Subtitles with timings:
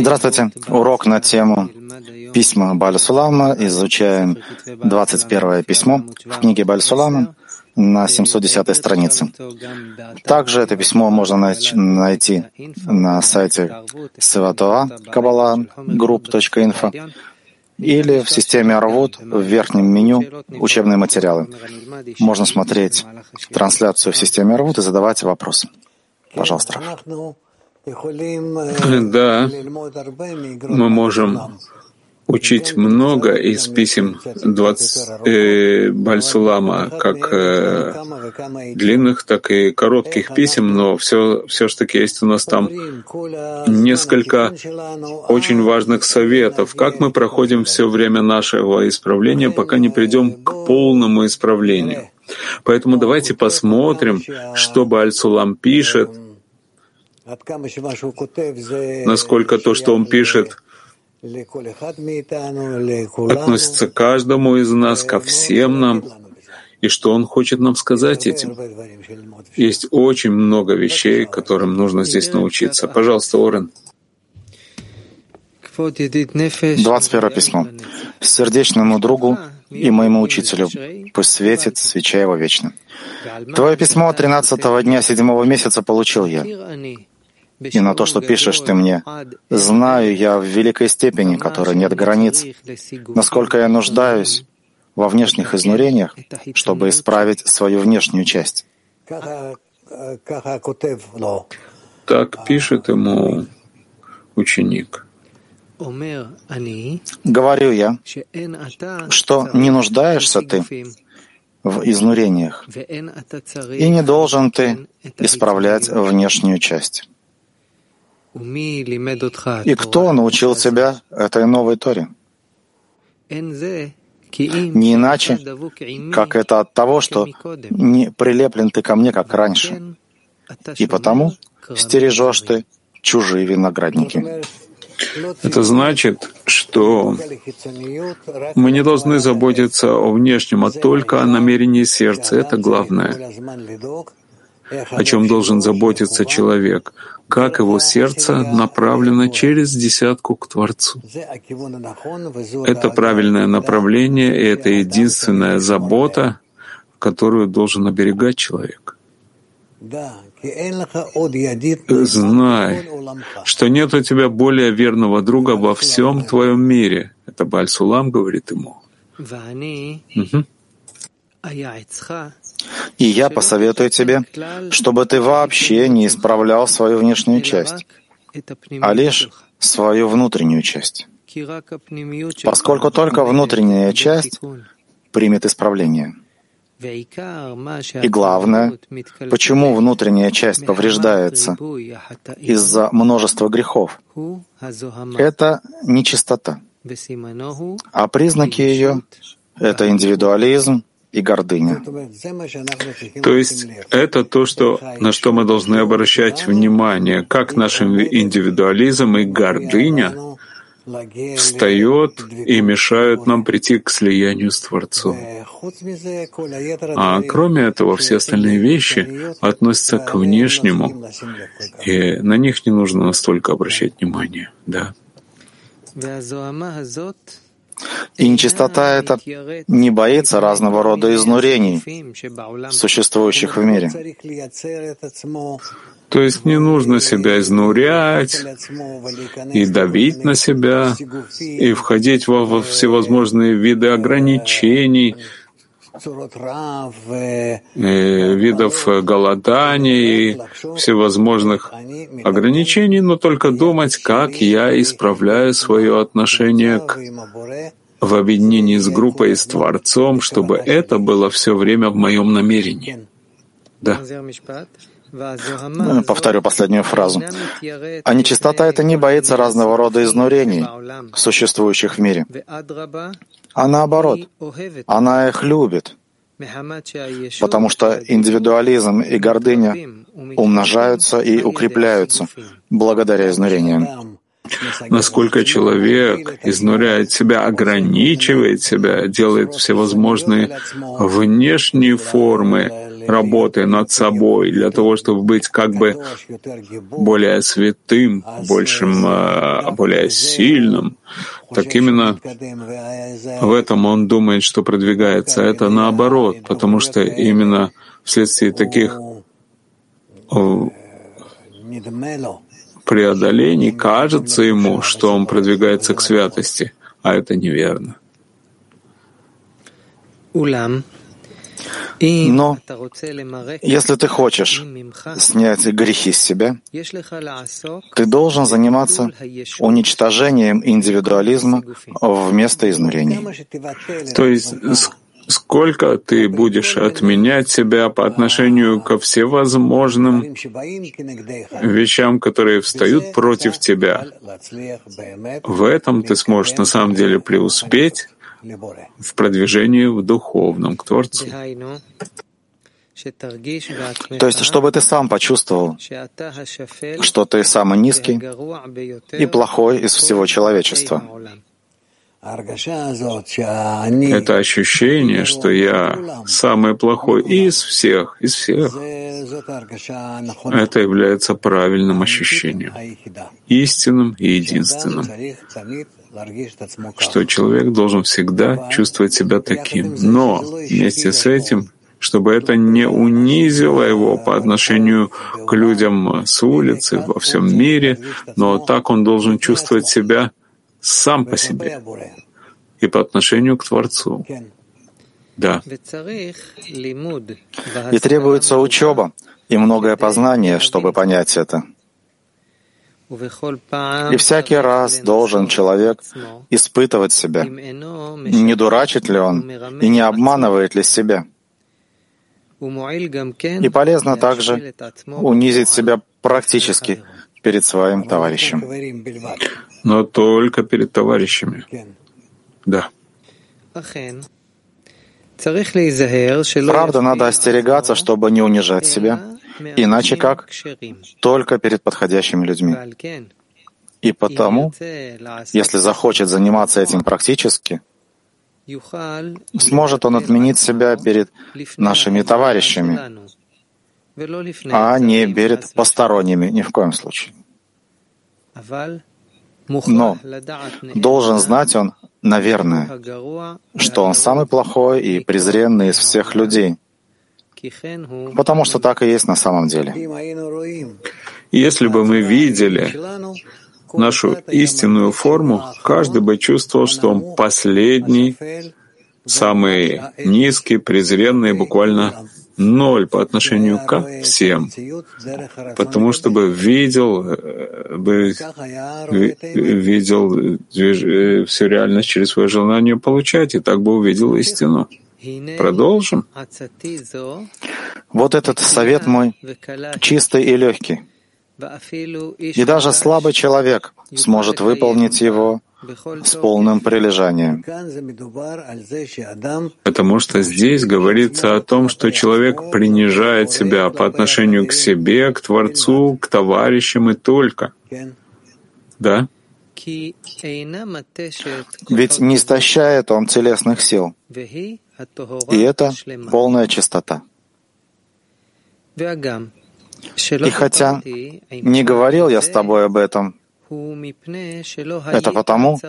[0.00, 0.50] Здравствуйте.
[0.68, 1.68] Урок на тему
[2.32, 3.56] «Письма Баль Сулама».
[3.58, 7.34] Изучаем 21 письмо в книге Баль Сулама
[7.74, 9.32] на 710 странице.
[10.24, 12.44] Также это письмо можно найти
[12.84, 13.74] на сайте
[14.18, 17.12] Севатоа Кабала Group.info
[17.78, 21.48] или в системе Арвуд в верхнем меню «Учебные материалы».
[22.20, 23.04] Можно смотреть
[23.52, 25.68] трансляцию в системе Арвуд и задавать вопросы.
[26.34, 26.80] Пожалуйста.
[29.12, 29.50] Да,
[30.68, 31.58] мы можем
[32.26, 37.94] учить много из писем 20, э, Бальсулама, как э,
[38.74, 42.70] длинных, так и коротких писем, но все, все же таки есть у нас там
[43.66, 44.54] несколько
[45.28, 51.26] очень важных советов, как мы проходим все время нашего исправления, пока не придем к полному
[51.26, 52.08] исправлению.
[52.64, 54.22] Поэтому давайте посмотрим,
[54.54, 56.10] что Бальсулам пишет,
[59.06, 60.56] насколько то, что он пишет,
[63.30, 66.04] относится к каждому из нас, ко всем нам,
[66.80, 68.56] и что он хочет нам сказать этим.
[69.54, 72.88] Есть очень много вещей, которым нужно здесь научиться.
[72.88, 73.70] Пожалуйста, Орен.
[75.76, 77.68] 21 письмо.
[78.20, 79.38] Сердечному другу
[79.70, 80.68] и моему учителю.
[81.14, 82.74] Пусть светит свеча его вечно.
[83.54, 86.44] Твое письмо 13 дня седьмого месяца получил я
[87.64, 89.02] и на то, что пишешь ты мне.
[89.50, 92.44] Знаю я в великой степени, которой нет границ,
[93.08, 94.44] насколько я нуждаюсь
[94.94, 96.16] во внешних изнурениях,
[96.54, 98.66] чтобы исправить свою внешнюю часть.
[102.06, 103.46] Так пишет ему
[104.36, 105.06] ученик.
[107.24, 107.98] Говорю я,
[109.08, 110.64] что не нуждаешься ты
[111.64, 117.08] в изнурениях, и не должен ты исправлять внешнюю часть.
[118.34, 122.08] И кто научил тебя этой новой Торе?
[123.28, 125.38] Не иначе,
[126.12, 127.26] как это от того, что
[127.70, 129.96] не прилеплен ты ко мне, как раньше,
[130.78, 131.32] и потому
[131.76, 132.64] стережешь ты
[133.02, 134.42] чужие виноградники.
[135.42, 137.16] Это значит, что
[138.54, 142.36] мы не должны заботиться о внешнем, а только о намерении сердца.
[142.36, 143.32] Это главное
[144.90, 146.94] о чем должен заботиться человек,
[147.32, 151.00] как его сердце направлено через десятку к Творцу.
[152.66, 156.40] Это правильное направление, и это единственная забота,
[156.98, 158.98] которую должен оберегать человек.
[162.04, 162.88] Знай,
[163.44, 167.12] что нет у тебя более верного друга во всем твоем мире.
[167.24, 168.76] Это Бальсулам говорит ему.
[170.14, 170.44] Угу.
[172.98, 174.22] И я посоветую тебе,
[174.70, 177.86] чтобы ты вообще не исправлял свою внешнюю часть,
[178.80, 181.08] а лишь свою внутреннюю часть.
[182.44, 184.40] Поскольку только внутренняя часть
[185.12, 186.14] примет исправление.
[186.84, 188.78] И главное,
[189.30, 191.56] почему внутренняя часть повреждается
[192.38, 194.00] из-за множества грехов,
[195.16, 196.60] это нечистота.
[197.92, 199.02] А признаки ее—
[199.56, 201.82] это индивидуализм, и гордыня.
[203.22, 209.24] То есть это то, что, на что мы должны обращать внимание, как наш индивидуализм и
[209.24, 210.14] гордыня
[211.36, 215.16] встает и мешают нам прийти к слиянию с Творцом.
[216.96, 221.08] А кроме этого, все остальные вещи относятся к внешнему,
[221.84, 224.50] и на них не нужно настолько обращать внимание.
[224.66, 224.94] Да.
[228.16, 229.18] И нечистота эта
[229.68, 231.82] не боится разного рода изнурений,
[232.70, 233.90] существующих в мире.
[236.08, 238.44] То есть не нужно себя изнурять
[239.54, 240.94] и давить на себя,
[241.40, 245.16] и входить во всевозможные виды ограничений,
[247.74, 250.38] видов голоданий,
[250.76, 251.72] всевозможных
[252.24, 256.98] ограничений, но только думать, как я исправляю свое отношение к
[258.00, 263.06] в объединении с группой и с Творцом, чтобы это было все время в моем намерении.
[263.80, 264.00] Да.
[265.12, 267.22] Ну, повторю последнюю фразу.
[268.04, 270.64] А нечистота— это не боится разного рода изнурений,
[271.14, 272.26] существующих в мире.
[273.54, 274.28] А наоборот,
[274.86, 275.96] она их любит,
[277.40, 279.76] потому что индивидуализм и гордыня
[280.36, 282.26] умножаются и укрепляются
[282.70, 284.18] благодаря изнурениям.
[284.90, 294.96] Насколько человек изнуряет себя, ограничивает себя, делает всевозможные внешние формы работы над собой для того,
[294.96, 295.96] чтобы быть как бы
[296.90, 300.96] более святым, большим, а, более сильным,
[301.54, 302.18] так именно
[303.40, 305.42] в этом он думает, что продвигается.
[305.42, 307.70] Это наоборот, потому что именно
[308.04, 308.98] вследствие таких
[312.84, 316.72] преодолений кажется ему, что он продвигается к святости,
[317.02, 317.96] а это неверно.
[322.00, 322.58] Но
[323.62, 324.64] если ты хочешь
[325.18, 326.56] снять грехи с себя,
[327.94, 329.10] ты должен заниматься
[329.58, 331.62] уничтожением индивидуализма
[332.00, 333.20] вместо изнурения.
[334.14, 334.54] То есть
[335.28, 340.34] сколько ты будешь отменять себя по отношению ко всевозможным
[341.62, 344.06] вещам, которые встают против тебя.
[345.44, 348.08] В этом ты сможешь на самом деле преуспеть
[348.98, 351.26] в продвижении в духовном к Творцу.
[354.18, 355.78] То есть, чтобы ты сам почувствовал,
[357.00, 358.20] что ты самый низкий
[359.18, 361.02] и плохой из всего человечества.
[362.22, 368.76] Это ощущение, что я самый плохой из всех, из всех,
[370.52, 372.74] это является правильным ощущением,
[373.48, 375.04] истинным и единственным,
[376.98, 379.94] что человек должен всегда чувствовать себя таким.
[379.98, 381.70] Но вместе с этим
[382.02, 385.12] чтобы это не унизило его по отношению
[385.46, 387.96] к людям с улицы во всем мире,
[388.34, 390.32] но так он должен чувствовать себя
[390.80, 391.80] сам по себе
[392.80, 394.26] и по отношению к Творцу.
[395.36, 395.62] Да.
[397.92, 399.12] И требуется учеба
[399.48, 401.62] и многое познание, чтобы понять это.
[404.12, 406.00] И всякий раз должен человек
[406.50, 409.50] испытывать себя, не дурачит ли он
[409.80, 411.24] и не обманывает ли себя.
[412.60, 414.74] И полезно также
[415.06, 417.02] унизить себя практически
[417.42, 418.62] перед своим товарищем.
[419.84, 421.66] Но только перед товарищами.
[422.64, 422.88] Да.
[426.66, 429.20] Правда, надо остерегаться, чтобы не унижать себя,
[429.76, 430.48] иначе как?
[431.20, 432.76] Только перед подходящими людьми.
[434.00, 434.72] И потому,
[435.52, 437.80] если захочет заниматься этим практически,
[439.58, 441.30] сможет он отменить себя перед
[441.76, 442.98] нашими товарищами,
[444.70, 447.34] а не перед посторонними ни в коем случае.
[449.68, 450.18] Но
[450.94, 453.00] должен знать он, наверное,
[453.76, 456.76] что он самый плохой и презренный из всех людей,
[458.36, 459.92] потому что так и есть на самом деле.
[461.52, 462.92] Если бы мы видели
[463.92, 468.36] нашу истинную форму, каждый бы чувствовал, что он последний,
[469.26, 474.70] самый низкий, презренный, буквально ноль по отношению ко всем,
[475.76, 478.34] потому что бы видел, э, бы
[479.54, 484.88] видел э, всю реальность через свое желание получать, и так бы увидел истину.
[485.58, 486.26] Продолжим.
[488.12, 489.34] Вот этот совет мой
[490.00, 491.02] чистый и легкий.
[492.38, 495.60] И даже слабый человек сможет выполнить его
[496.24, 497.64] с полным прилежанием.
[499.82, 505.40] Потому что здесь говорится о том, что человек принижает себя по отношению к себе, к
[505.40, 507.72] Творцу, к товарищам и только.
[508.98, 509.28] Да?
[511.90, 514.14] Ведь не истощает он телесных сил.
[515.50, 515.92] И это
[516.30, 517.22] полная чистота.
[518.96, 521.00] И хотя
[521.50, 523.34] не говорил я с тобой об этом,
[523.70, 525.80] это потому,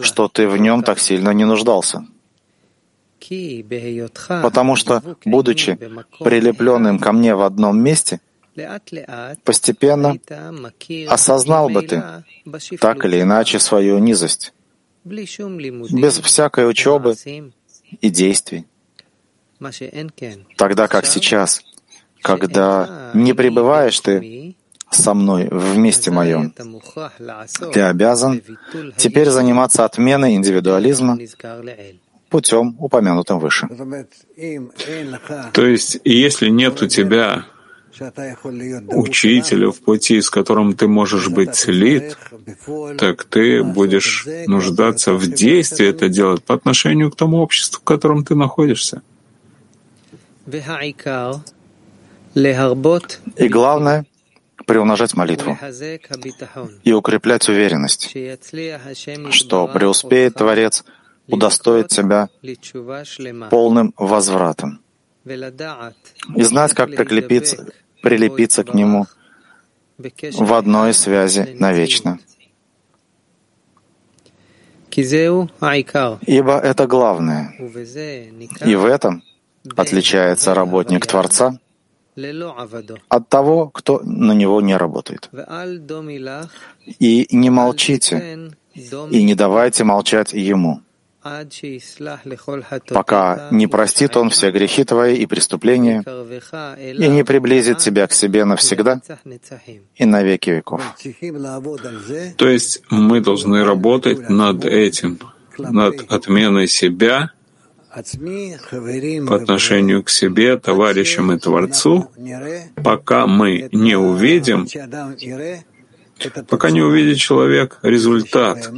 [0.00, 2.04] что ты в нем так сильно не нуждался.
[4.42, 5.78] Потому что, будучи
[6.18, 8.20] прилепленным ко мне в одном месте,
[9.44, 10.16] постепенно
[11.08, 12.02] осознал бы ты
[12.78, 14.52] так или иначе свою низость,
[15.04, 17.14] без всякой учебы
[18.00, 18.66] и действий.
[20.56, 21.62] Тогда как сейчас,
[22.22, 24.56] когда не пребываешь ты
[24.90, 26.52] со мной в месте моем.
[27.72, 28.42] Ты обязан
[28.96, 31.18] теперь заниматься отменой индивидуализма
[32.28, 33.68] путем, упомянутым выше.
[35.52, 37.44] То есть, если нет у тебя
[38.88, 42.16] учителя в пути, с которым ты можешь быть слит,
[42.98, 48.24] так ты будешь нуждаться в действии это делать по отношению к тому обществу, в котором
[48.24, 49.02] ты находишься.
[53.36, 54.06] И главное
[54.66, 55.58] приумножать молитву
[56.84, 58.14] и укреплять уверенность,
[59.30, 60.84] что преуспеет Творец
[61.26, 62.28] удостоит тебя
[63.50, 64.80] полным возвратом
[65.24, 67.66] и знать, как прикрепиться,
[68.02, 69.06] прилепиться к Нему
[69.98, 72.18] в одной связи навечно.
[74.90, 77.54] Ибо это главное.
[78.64, 79.22] И в этом
[79.76, 81.58] отличается работник Творца
[83.08, 85.30] от того, кто на него не работает.
[86.98, 90.80] И не молчите, и не давайте молчать ему,
[92.88, 96.02] пока не простит он все грехи твои и преступления,
[96.78, 99.00] и не приблизит тебя к себе навсегда
[99.96, 100.82] и на веки веков.
[102.36, 105.18] То есть мы должны работать над этим,
[105.58, 107.30] над отменой себя
[109.26, 112.10] по отношению к себе, товарищам и Творцу,
[112.76, 114.66] пока мы не увидим,
[116.48, 118.70] пока не увидит человек результат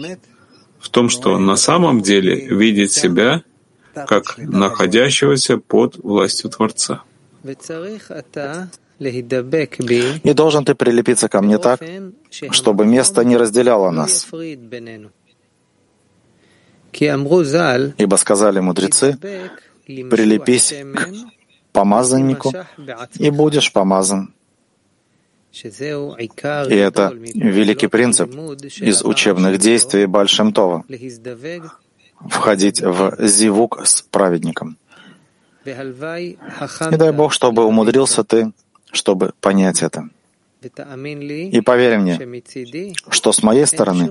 [0.83, 3.43] в том, что на самом деле видит себя
[3.95, 7.03] как находящегося под властью Творца.
[10.25, 11.81] И должен ты прилепиться ко мне так,
[12.51, 14.27] чтобы место не разделяло нас.
[16.93, 19.19] Ибо сказали мудрецы,
[19.87, 21.09] прилепись к
[21.73, 22.53] помазаннику,
[23.19, 24.35] и будешь помазан.
[25.53, 28.35] И это великий принцип
[28.81, 30.85] из учебных действий Большим Това—
[32.29, 34.79] входить в зивук с праведником.
[35.65, 38.53] И дай Бог, чтобы умудрился ты,
[38.93, 40.09] чтобы понять это.
[40.63, 42.43] И поверь мне,
[43.09, 44.05] что с моей стороны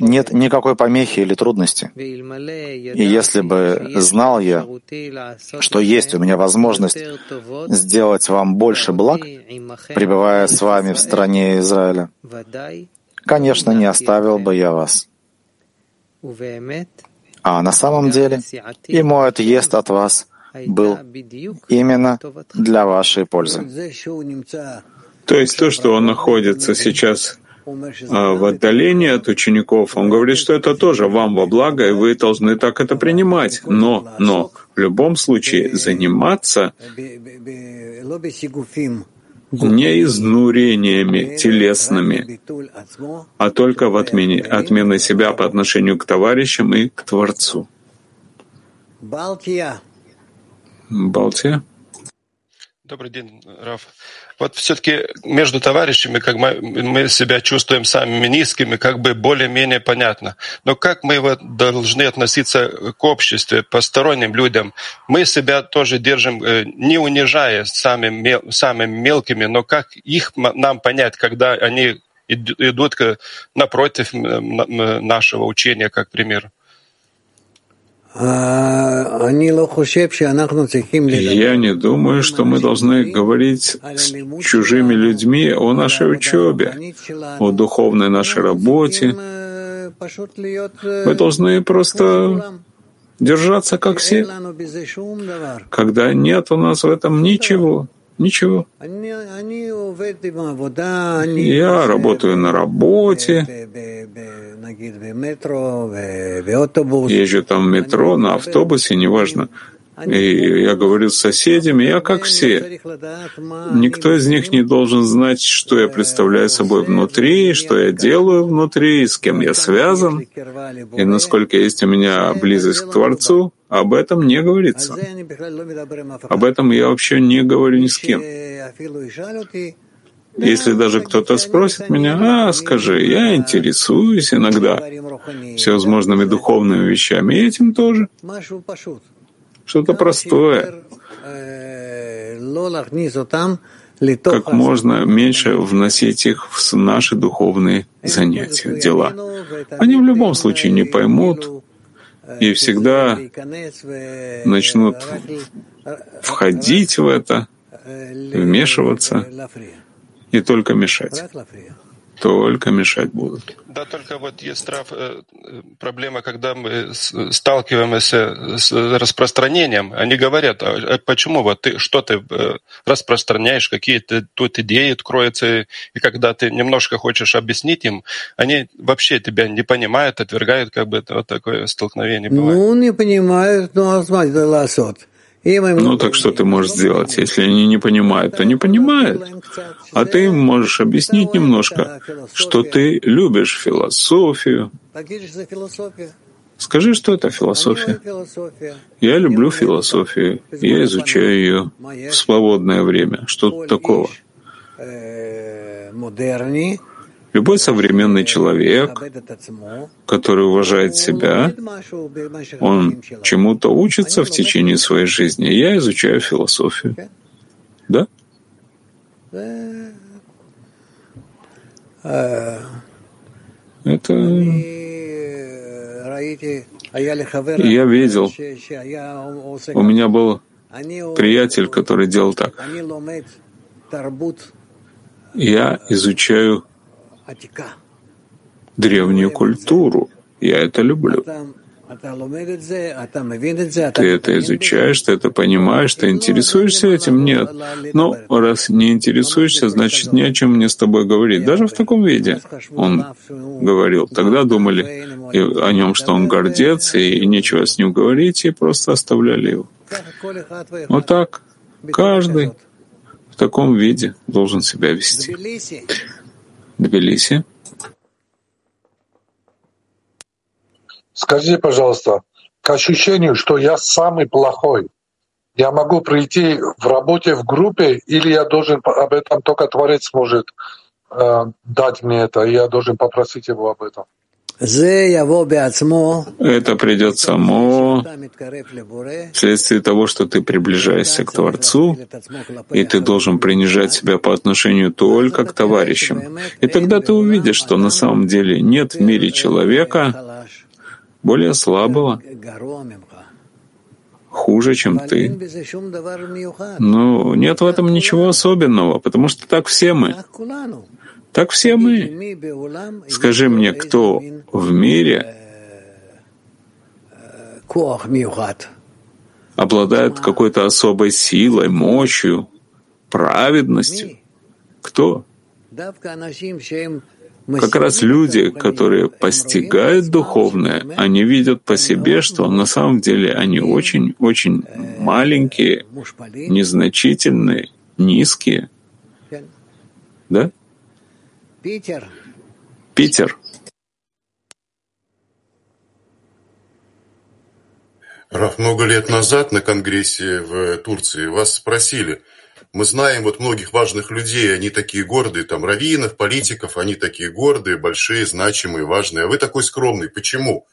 [0.00, 1.90] нет никакой помехи или трудности.
[1.94, 4.66] И если бы знал я,
[5.60, 6.98] что есть у меня возможность
[7.68, 9.20] сделать вам больше благ,
[9.88, 12.10] пребывая с вами в стране Израиля,
[13.24, 15.08] конечно, не оставил бы я вас.
[17.42, 18.40] А на самом деле
[18.86, 20.28] и мой отъезд от вас
[20.66, 20.98] был
[21.68, 22.18] именно
[22.54, 23.60] для вашей пользы.
[25.24, 30.52] То есть то, что он находится сейчас а, в отдалении от учеников, он говорит, что
[30.52, 33.62] это тоже вам во благо, и вы должны так это принимать.
[33.66, 36.72] Но, но в любом случае заниматься
[39.52, 42.40] не изнурениями телесными,
[43.38, 47.68] а только в отмене, отмене себя по отношению к товарищам и к Творцу.
[50.90, 51.62] Балтия.
[52.92, 53.86] Добрый день, Раф.
[54.38, 60.36] Вот все-таки между товарищами, как мы, мы себя чувствуем самыми низкими, как бы более-менее понятно.
[60.66, 64.74] Но как мы вот должны относиться к обществу, посторонним людям?
[65.08, 71.16] Мы себя тоже держим, э, не унижая самыми, самыми мелкими, но как их нам понять,
[71.16, 72.98] когда они идут
[73.54, 76.50] напротив нашего учения, как пример?
[81.22, 86.94] Я не думаю, что мы должны говорить с чужими людьми о нашей учебе,
[87.38, 89.16] о духовной нашей работе.
[91.06, 92.52] Мы должны просто
[93.18, 94.26] держаться как все,
[95.70, 97.88] когда нет у нас в этом ничего.
[98.18, 98.66] Ничего.
[101.36, 103.68] Я работаю на работе,
[107.10, 109.48] езжу там в метро, на автобусе, неважно.
[110.06, 112.80] И я говорю с соседями, я как все.
[113.74, 119.06] Никто из них не должен знать, что я представляю собой внутри, что я делаю внутри,
[119.06, 120.26] с кем я связан,
[120.96, 123.52] и насколько есть у меня близость к Творцу.
[123.72, 124.94] Об этом не говорится.
[126.28, 128.20] Об этом я вообще не говорю ни с кем.
[130.36, 134.76] Если даже кто-то спросит меня, а, скажи, я интересуюсь иногда
[135.56, 138.08] всевозможными духовными вещами, и этим тоже.
[139.64, 140.82] Что-то простое.
[144.22, 149.14] Как можно меньше вносить их в наши духовные занятия, дела.
[149.78, 151.61] Они в любом случае не поймут
[152.40, 153.18] и всегда
[154.44, 154.96] начнут
[156.22, 157.48] входить в это,
[157.84, 159.26] вмешиваться
[160.30, 161.24] и только мешать
[162.22, 163.56] только мешать будут.
[163.66, 165.22] Да, только вот есть трав, э,
[165.80, 169.92] проблема, когда мы сталкиваемся с распространением.
[169.92, 175.66] Они говорят, а, а почему вот ты что ты э, распространяешь, какие-то тут идеи откроются,
[175.94, 178.04] и когда ты немножко хочешь объяснить им,
[178.36, 182.56] они вообще тебя не понимают, отвергают, как бы это вот такое столкновение бывает.
[182.56, 185.08] Ну, не понимают, но азмать ласот.
[185.44, 187.16] Ну так что ты можешь сделать?
[187.16, 189.22] Если они не понимают, то не понимают.
[189.92, 192.00] А ты им можешь объяснить немножко,
[192.32, 194.70] что ты любишь философию.
[196.58, 198.00] Скажи, что это философия.
[199.00, 201.70] Я люблю философию, я изучаю ее
[202.08, 203.24] в свободное время.
[203.26, 204.08] Что тут такого?
[207.32, 209.00] Любой современный человек,
[210.06, 211.52] который уважает себя,
[212.60, 215.46] он чему-то учится в течение своей жизни.
[215.46, 216.94] Я изучаю философию.
[217.88, 218.06] Да?
[223.84, 224.12] Это
[227.58, 228.30] я видел,
[229.74, 230.40] у меня был
[231.16, 232.52] приятель, который делал так.
[235.34, 236.64] Я изучаю
[238.76, 240.10] древнюю культуру.
[240.40, 241.24] Я это люблю.
[243.94, 247.24] Ты это изучаешь, ты это понимаешь, ты интересуешься этим?
[247.24, 247.50] Нет.
[247.92, 251.44] Но раз не интересуешься, значит, ни о чем мне с тобой говорить.
[251.44, 252.40] Даже в таком виде
[252.74, 254.08] он говорил.
[254.08, 259.50] Тогда думали о нем, что он гордец, и нечего с ним говорить, и просто оставляли
[259.50, 259.68] его.
[260.88, 261.42] Вот так.
[261.92, 262.52] Каждый
[263.30, 265.36] в таком виде должен себя вести.
[266.82, 267.44] Тбилиси.
[271.12, 272.22] Скажи, пожалуйста,
[272.60, 274.88] к ощущению, что я самый плохой,
[275.54, 280.46] я могу прийти в работе в группе, или я должен об этом только Творец может
[281.10, 284.04] э, дать мне это, и я должен попросить его об этом?
[286.38, 288.04] Это придет само
[289.32, 291.98] вследствие того, что ты приближаешься к Творцу,
[292.70, 296.38] и ты должен принижать себя по отношению только к товарищам.
[296.60, 300.46] И тогда ты увидишь, что на самом деле нет в мире человека
[301.22, 302.20] более слабого,
[304.28, 305.28] хуже, чем ты.
[306.78, 310.14] Но нет в этом ничего особенного, потому что так все мы.
[311.32, 312.36] Так все мы.
[313.08, 314.20] Скажи мне, кто
[314.52, 315.34] в мире
[319.56, 322.48] обладает какой-то особой силой, мощью,
[323.10, 324.18] праведностью?
[324.82, 325.24] Кто?
[327.46, 333.60] Как раз люди, которые постигают духовное, они видят по себе, что на самом деле они
[333.60, 334.64] очень-очень
[335.00, 335.84] маленькие,
[336.34, 338.70] незначительные, низкие.
[340.28, 340.50] Да?
[341.62, 342.10] Питер.
[342.96, 343.38] Питер.
[348.30, 352.22] Раф, много лет назад на конгрессе в Турции вас спросили,
[352.72, 357.76] мы знаем вот многих важных людей, они такие гордые, там, раввинов, политиков, они такие гордые,
[357.76, 360.08] большие, значимые, важные, а вы такой скромный.
[360.08, 360.66] Почему?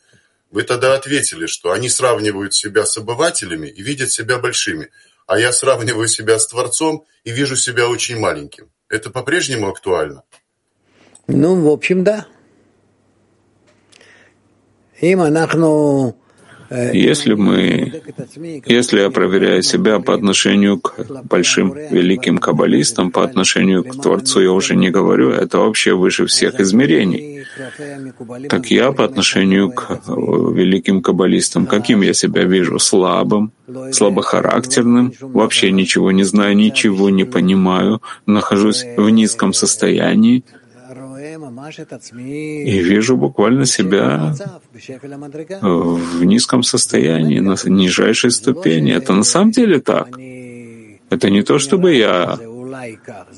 [0.49, 4.89] Вы тогда ответили, что они сравнивают себя с обывателями и видят себя большими,
[5.28, 8.71] а я сравниваю себя с Творцом и вижу себя очень маленьким.
[8.88, 10.23] Это по-прежнему актуально?
[11.29, 12.25] Ну, в общем, да.
[16.93, 18.01] Если мы,
[18.67, 24.51] если я проверяю себя по отношению к большим великим каббалистам, по отношению к Творцу я
[24.51, 27.43] уже не говорю, это вообще выше всех измерений.
[28.49, 30.11] Так я по отношению к э,
[30.53, 32.77] великим каббалистам, каким я себя вижу?
[32.77, 33.51] Слабым,
[33.91, 40.43] слабохарактерным, вообще ничего не знаю, ничего не понимаю, нахожусь в низком состоянии,
[41.35, 44.35] и вижу буквально себя
[45.61, 48.93] в низком состоянии, на нижайшей ступени.
[48.93, 50.17] Это на самом деле так.
[51.09, 52.37] Это не то, чтобы я...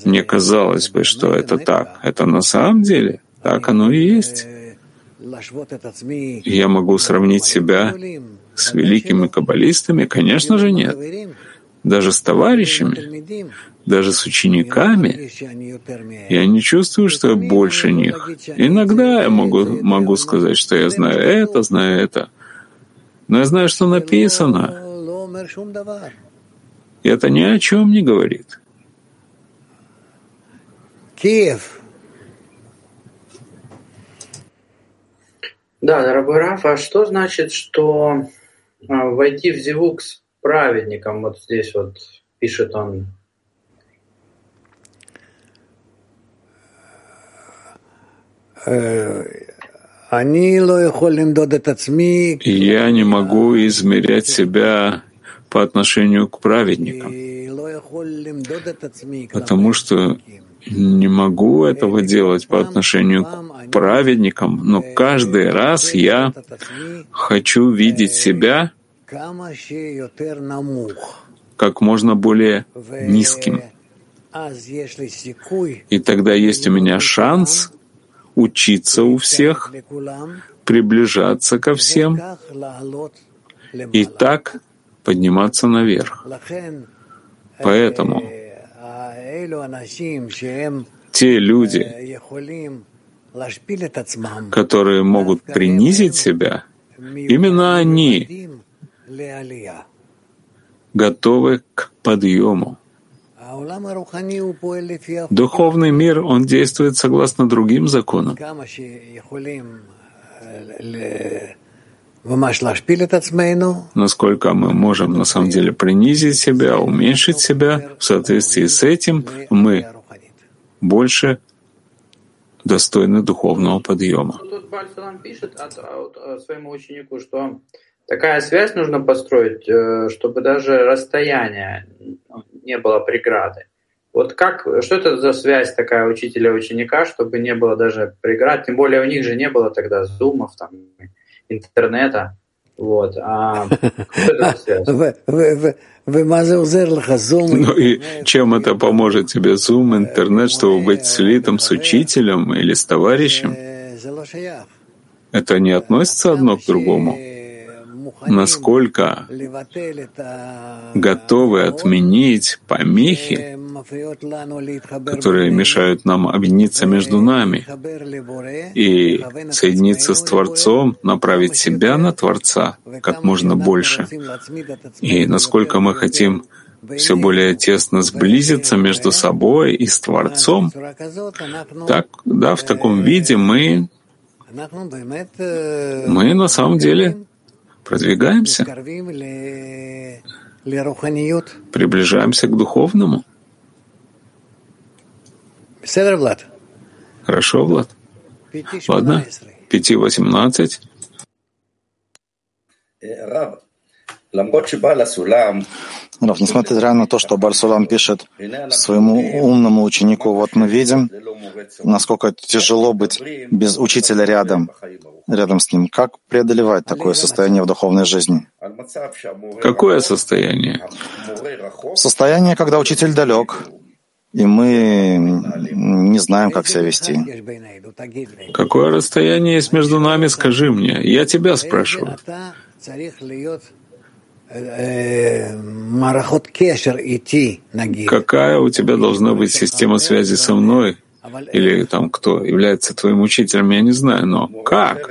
[0.06, 2.00] Мне казалось бы, что это так.
[2.04, 4.46] Это на самом деле так оно и есть.
[6.46, 7.96] Я могу сравнить себя
[8.56, 10.06] с великими каббалистами?
[10.06, 10.98] Конечно же, нет.
[11.84, 13.24] Даже с товарищами,
[13.86, 15.32] даже с учениками,
[16.30, 18.30] я не чувствую, что я больше них.
[18.56, 22.30] Иногда я могу, могу сказать, что я знаю это, знаю это.
[23.28, 24.78] Но я знаю, что написано.
[27.04, 28.60] И это ни о чем не говорит.
[31.16, 31.80] Киев.
[35.82, 38.28] Да, дорогой Раф, а что значит, что
[38.88, 41.98] а, войти в зивук с праведником, вот здесь вот
[42.38, 43.08] пишет он,
[52.44, 55.04] Я не могу измерять себя
[55.50, 57.14] по отношению к праведникам,
[59.32, 60.18] потому что
[60.68, 66.34] не могу этого делать по отношению к праведникам, но каждый раз я
[67.10, 68.72] хочу видеть себя
[71.58, 72.66] как можно более
[73.02, 73.62] низким.
[75.90, 77.72] И тогда есть у меня шанс
[78.36, 79.74] учиться у всех,
[80.66, 82.20] приближаться ко всем
[83.94, 84.62] и так
[85.04, 86.26] подниматься наверх.
[87.60, 88.24] Поэтому
[91.12, 92.20] те люди,
[94.52, 96.64] которые могут принизить себя,
[96.98, 98.50] именно они
[100.94, 102.78] готовы к подъему.
[105.30, 108.38] Духовный мир, он действует согласно другим законам.
[113.96, 119.88] Насколько мы можем на самом деле принизить себя, уменьшить себя, в соответствии с этим мы
[120.82, 121.40] больше
[122.64, 124.38] достойны духовного подъема.
[124.38, 125.58] Тут Бальсалам пишет
[126.46, 127.60] своему ученику, что
[128.08, 131.88] такая связь нужно построить, э, чтобы даже расстояние
[132.62, 133.66] не было преграды.
[134.14, 139.02] Вот как, что это за связь такая учителя-ученика, чтобы не было даже преград, тем более
[139.02, 140.70] у них же не было тогда зумов, там,
[141.48, 142.38] интернета.
[142.78, 143.16] Вот.
[143.18, 143.68] А
[144.58, 144.86] связь?
[147.62, 152.84] Ну и чем это поможет тебе Zoom, интернет, чтобы быть слитым с учителем или с
[152.86, 153.56] товарищем?
[155.32, 157.18] Это не относится одно к другому
[158.28, 159.28] насколько
[160.94, 163.58] готовы отменить помехи,
[165.06, 167.66] которые мешают нам объединиться между нами
[168.76, 174.08] и соединиться с Творцом, направить себя на Творца как можно больше.
[175.02, 176.46] И насколько мы хотим
[176.98, 180.72] все более тесно сблизиться между собой и с Творцом,
[181.88, 183.88] так, да, в таком виде мы,
[184.52, 187.18] мы на самом деле
[187.84, 188.66] продвигаемся,
[191.72, 193.24] приближаемся к духовному.
[197.24, 197.90] Хорошо, Влад?
[198.88, 199.26] Ладно,
[199.70, 200.80] 5.18.
[203.02, 203.64] Рав,
[206.40, 208.26] несмотря на то, что Барсулам пишет
[208.70, 211.10] своему умному ученику, вот мы видим,
[211.84, 214.72] насколько тяжело быть без учителя рядом,
[215.28, 215.88] рядом с ним.
[215.88, 218.48] Как преодолевать такое состояние в духовной жизни?
[219.62, 220.88] Какое состояние?
[221.96, 223.64] Состояние, когда учитель далек,
[224.34, 225.18] и мы
[225.74, 227.44] не знаем, как себя вести.
[228.54, 231.02] Какое расстояние есть между нами, скажи мне.
[231.04, 232.18] Я тебя спрашиваю.
[238.08, 240.98] Какая у тебя должна быть система связи со мной?
[241.54, 245.10] Или там кто является твоим учителем, я не знаю, но как?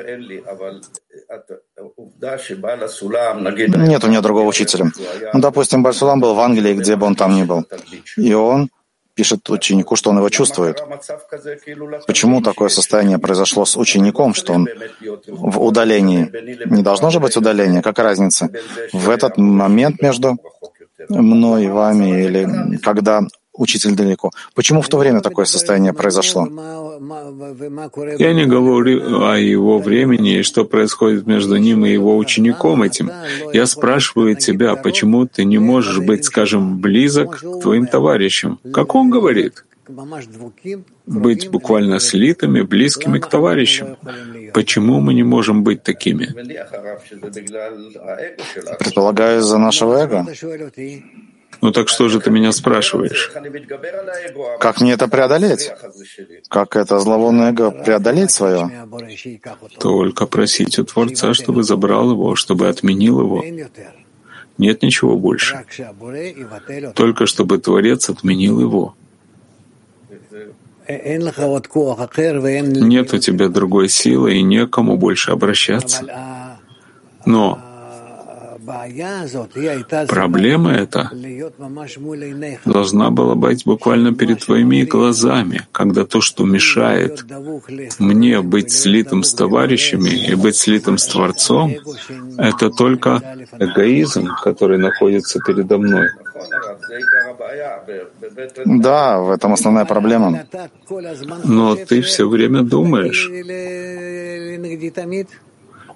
[3.78, 4.90] Нет у меня другого учителя.
[5.32, 7.64] Ну, допустим, Барсулам был в Англии, где бы он там ни был.
[8.16, 8.68] И он
[9.20, 10.82] пишет ученику, что он его чувствует.
[12.06, 14.66] Почему такое состояние произошло с учеником, что он
[15.28, 16.22] в удалении?
[16.76, 18.48] Не должно же быть удаления, какая разница?
[18.94, 20.38] В этот момент между
[21.10, 23.20] мной и вами, или когда
[23.52, 24.30] учитель далеко.
[24.54, 26.48] Почему в то время такое состояние произошло?
[28.18, 33.10] Я не говорю о его времени и что происходит между ним и его учеником этим.
[33.52, 38.58] Я спрашиваю тебя, почему ты не можешь быть, скажем, близок к твоим товарищам?
[38.72, 39.64] Как он говорит?
[41.06, 43.96] Быть буквально слитыми, близкими к товарищам.
[44.54, 46.26] Почему мы не можем быть такими?
[48.78, 50.26] Предполагаю, из-за нашего эго.
[51.62, 53.32] Ну так что же ты меня спрашиваешь?
[54.58, 55.72] Как мне это преодолеть?
[56.48, 58.70] Как это зловонное эго преодолеть свое?
[59.78, 63.44] Только просить у Творца, чтобы забрал его, чтобы отменил его.
[64.58, 65.64] Нет ничего больше.
[66.94, 68.94] Только чтобы Творец отменил его.
[72.80, 76.04] Нет у тебя другой силы и некому больше обращаться.
[77.26, 77.60] Но
[80.08, 81.10] Проблема эта
[82.64, 87.24] должна была быть буквально перед твоими глазами, когда то, что мешает
[87.98, 91.74] мне быть слитым с товарищами и быть слитым с Творцом,
[92.38, 96.08] это только эгоизм, который находится передо мной.
[98.64, 100.44] Да, в этом основная проблема.
[101.44, 103.30] Но ты все время думаешь,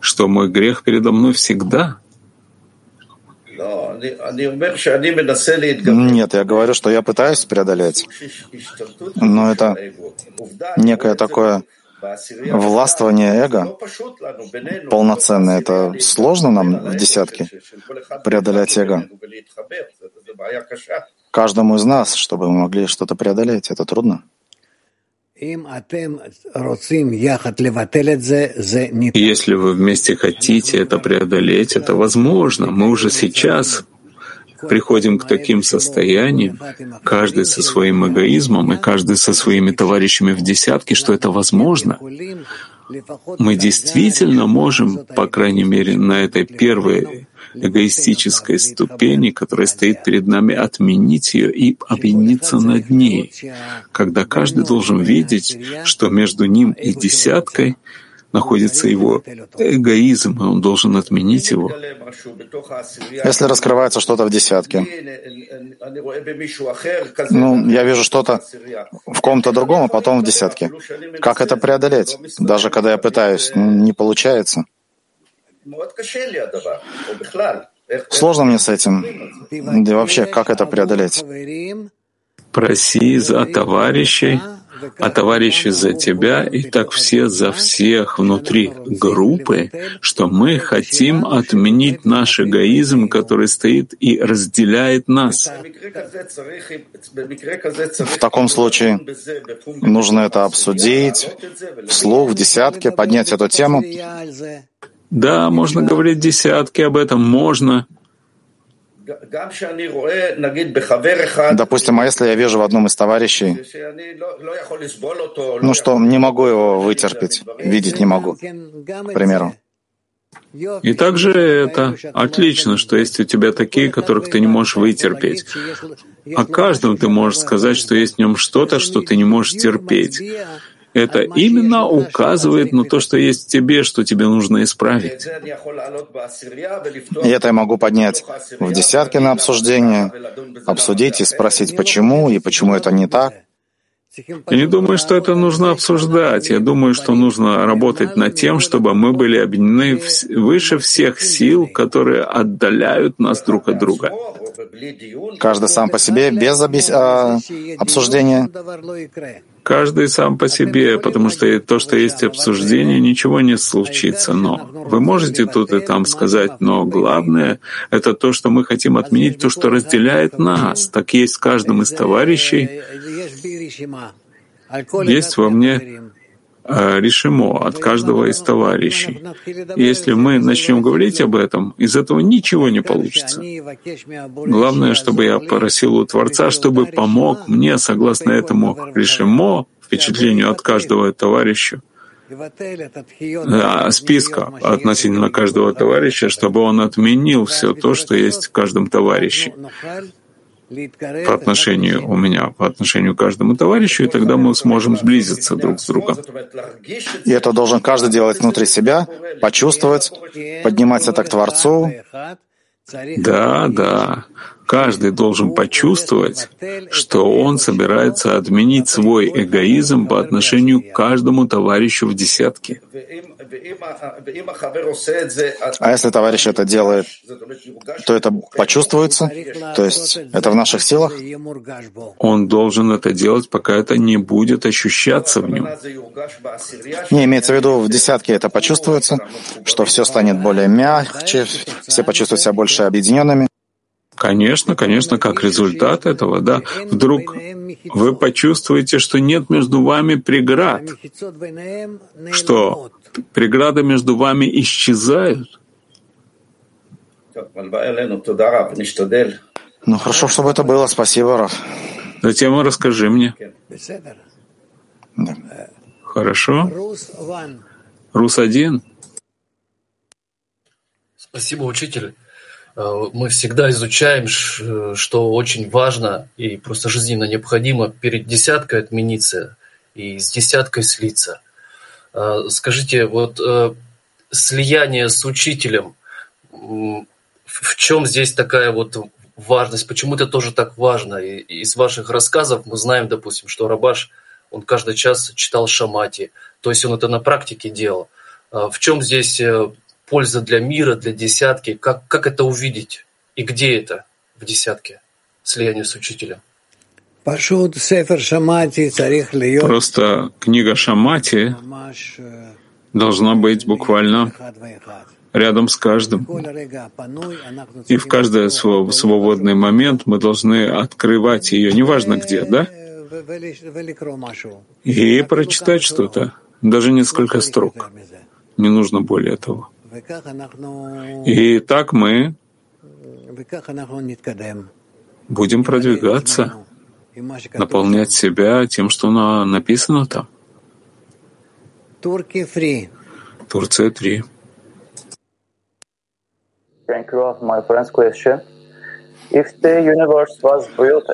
[0.00, 1.98] что мой грех передо мной всегда—
[5.92, 8.06] нет, я говорю, что я пытаюсь преодолеть,
[9.16, 9.74] но это
[10.76, 11.62] некое такое
[12.52, 13.78] властвование эго
[14.90, 15.60] полноценное.
[15.60, 17.48] Это сложно нам в десятке
[18.24, 19.08] преодолеть эго.
[21.30, 24.22] Каждому из нас, чтобы мы могли что-то преодолеть, это трудно.
[29.14, 32.70] Если вы вместе хотите это преодолеть, это возможно.
[32.70, 33.84] Мы уже сейчас
[34.68, 36.58] приходим к таким состояниям,
[37.02, 41.98] каждый со своим эгоизмом и каждый со своими товарищами в десятке, что это возможно.
[43.38, 50.54] Мы действительно можем, по крайней мере, на этой первой эгоистической ступени, которая стоит перед нами,
[50.54, 53.32] отменить ее и объединиться над ней,
[53.92, 57.76] когда каждый должен видеть, что между ним и десяткой
[58.34, 59.22] находится его
[59.58, 61.70] эгоизм, и он должен отменить его.
[63.12, 64.84] Если раскрывается что-то в десятке,
[67.30, 68.40] ну, я вижу что-то
[69.06, 70.70] в ком-то другом, а потом в десятке.
[71.20, 72.18] Как это преодолеть?
[72.40, 74.64] Даже когда я пытаюсь, не получается.
[78.10, 79.04] Сложно мне с этим.
[79.84, 81.24] Да вообще, как это преодолеть?
[82.52, 84.40] Проси за товарищей,
[84.98, 92.04] а товарищи за тебя, и так все за всех внутри группы, что мы хотим отменить
[92.04, 95.50] наш эгоизм, который стоит и разделяет нас.
[97.98, 99.00] В таком случае
[99.66, 101.30] нужно это обсудить
[101.88, 103.82] вслух, в десятке, поднять эту тему.
[105.14, 107.86] Да, можно говорить десятки об этом, можно.
[111.52, 113.64] Допустим, а если я вижу в одном из товарищей,
[115.62, 119.54] ну что, не могу его вытерпеть, видеть не могу, к примеру.
[120.82, 125.46] И также это отлично, что есть у тебя такие, которых ты не можешь вытерпеть.
[126.34, 130.20] О каждом ты можешь сказать, что есть в нем что-то, что ты не можешь терпеть
[130.94, 135.26] это именно указывает на то, что есть в тебе, что тебе нужно исправить.
[137.24, 138.24] И это я могу поднять
[138.60, 140.12] в десятки на обсуждение,
[140.66, 143.34] обсудить и спросить, почему и почему это не так.
[144.48, 146.48] Я не думаю, что это нужно обсуждать.
[146.48, 152.22] Я думаю, что нужно работать над тем, чтобы мы были объединены выше всех сил, которые
[152.22, 154.12] отдаляют нас друг от друга.
[155.40, 156.90] Каждый сам по себе, без объяс...
[156.90, 157.38] а,
[157.78, 158.48] обсуждения.
[159.64, 164.34] Каждый сам по себе, потому что то, что есть обсуждение, ничего не случится.
[164.34, 169.38] Но вы можете тут и там сказать, но главное— это то, что мы хотим отменить,
[169.38, 170.88] то, что разделяет нас.
[170.88, 172.68] Так есть в каждом из товарищей.
[175.04, 176.03] Есть во мне
[176.66, 179.20] решимо от каждого из товарищей.
[179.76, 183.42] если мы начнем говорить об этом, из этого ничего не получится.
[184.28, 191.12] Главное, чтобы я попросил у Творца, чтобы помог мне, согласно этому решимо, впечатлению от каждого
[191.12, 191.82] товарища,
[193.90, 199.52] списка относительно каждого товарища, чтобы он отменил все то, что есть в каждом товарище
[201.26, 205.80] по отношению у меня, по отношению к каждому товарищу, и тогда мы сможем сблизиться друг
[205.80, 206.16] с другом.
[207.24, 209.06] И это должен каждый делать внутри себя,
[209.40, 210.12] почувствовать,
[210.62, 211.92] поднимать это к Творцу.
[213.16, 214.24] Да, да.
[214.66, 216.48] Каждый должен почувствовать,
[216.90, 222.80] что он собирается отменить свой эгоизм по отношению к каждому товарищу в десятке.
[225.80, 227.06] А если товарищ это делает,
[228.06, 229.30] то это почувствуется?
[229.76, 231.12] То есть это в наших силах?
[232.18, 235.68] Он должен это делать, пока это не будет ощущаться в нем.
[237.10, 239.18] Не, имеется в виду, в десятке это почувствуется,
[239.64, 241.46] что все станет более мягче,
[241.86, 243.48] все почувствуют себя больше объединенными.
[244.16, 247.34] Конечно, конечно, как результат этого, да, вдруг
[247.84, 250.82] вы почувствуете, что нет между вами преград,
[252.32, 252.92] что
[253.32, 255.60] преграды между вами исчезают.
[259.86, 260.86] Ну хорошо, чтобы это было.
[260.86, 261.52] Спасибо, Раф.
[262.22, 263.34] Затем расскажи мне.
[265.16, 265.36] Да.
[266.02, 266.70] Хорошо.
[268.12, 268.82] Рус один.
[271.16, 272.14] Спасибо, учитель.
[272.76, 279.56] Э, мы всегда изучаем, что очень важно и просто жизненно необходимо перед десяткой отмениться
[279.94, 281.40] и с десяткой слиться.
[282.12, 283.74] Э, скажите, вот э,
[284.30, 285.94] слияние с учителем,
[286.50, 288.96] в чем здесь такая вот
[289.36, 289.86] важность?
[289.86, 291.16] Почему это тоже так важно?
[291.16, 294.10] И из ваших рассказов мы знаем, допустим, что Рабаш,
[294.50, 298.08] он каждый час читал Шамати, то есть он это на практике делал.
[298.52, 299.40] В чем здесь
[300.06, 301.74] польза для мира, для десятки?
[301.74, 303.04] Как, как это увидеть?
[303.36, 304.04] И где это
[304.40, 305.00] в десятке?
[305.42, 306.38] Слияние с учителем.
[309.60, 311.56] Просто книга Шамати
[312.92, 314.32] должна быть буквально
[315.32, 316.26] рядом с каждым.
[317.88, 322.68] И в каждый свободный момент мы должны открывать ее, неважно где, да?
[324.84, 327.90] и прочитать что-то, даже несколько строк.
[328.56, 329.70] Не нужно более того.
[331.26, 332.34] И так мы
[335.28, 336.64] будем продвигаться,
[337.54, 339.10] наполнять себя тем, что
[339.44, 340.28] написано там.
[343.48, 344.22] Турция 3.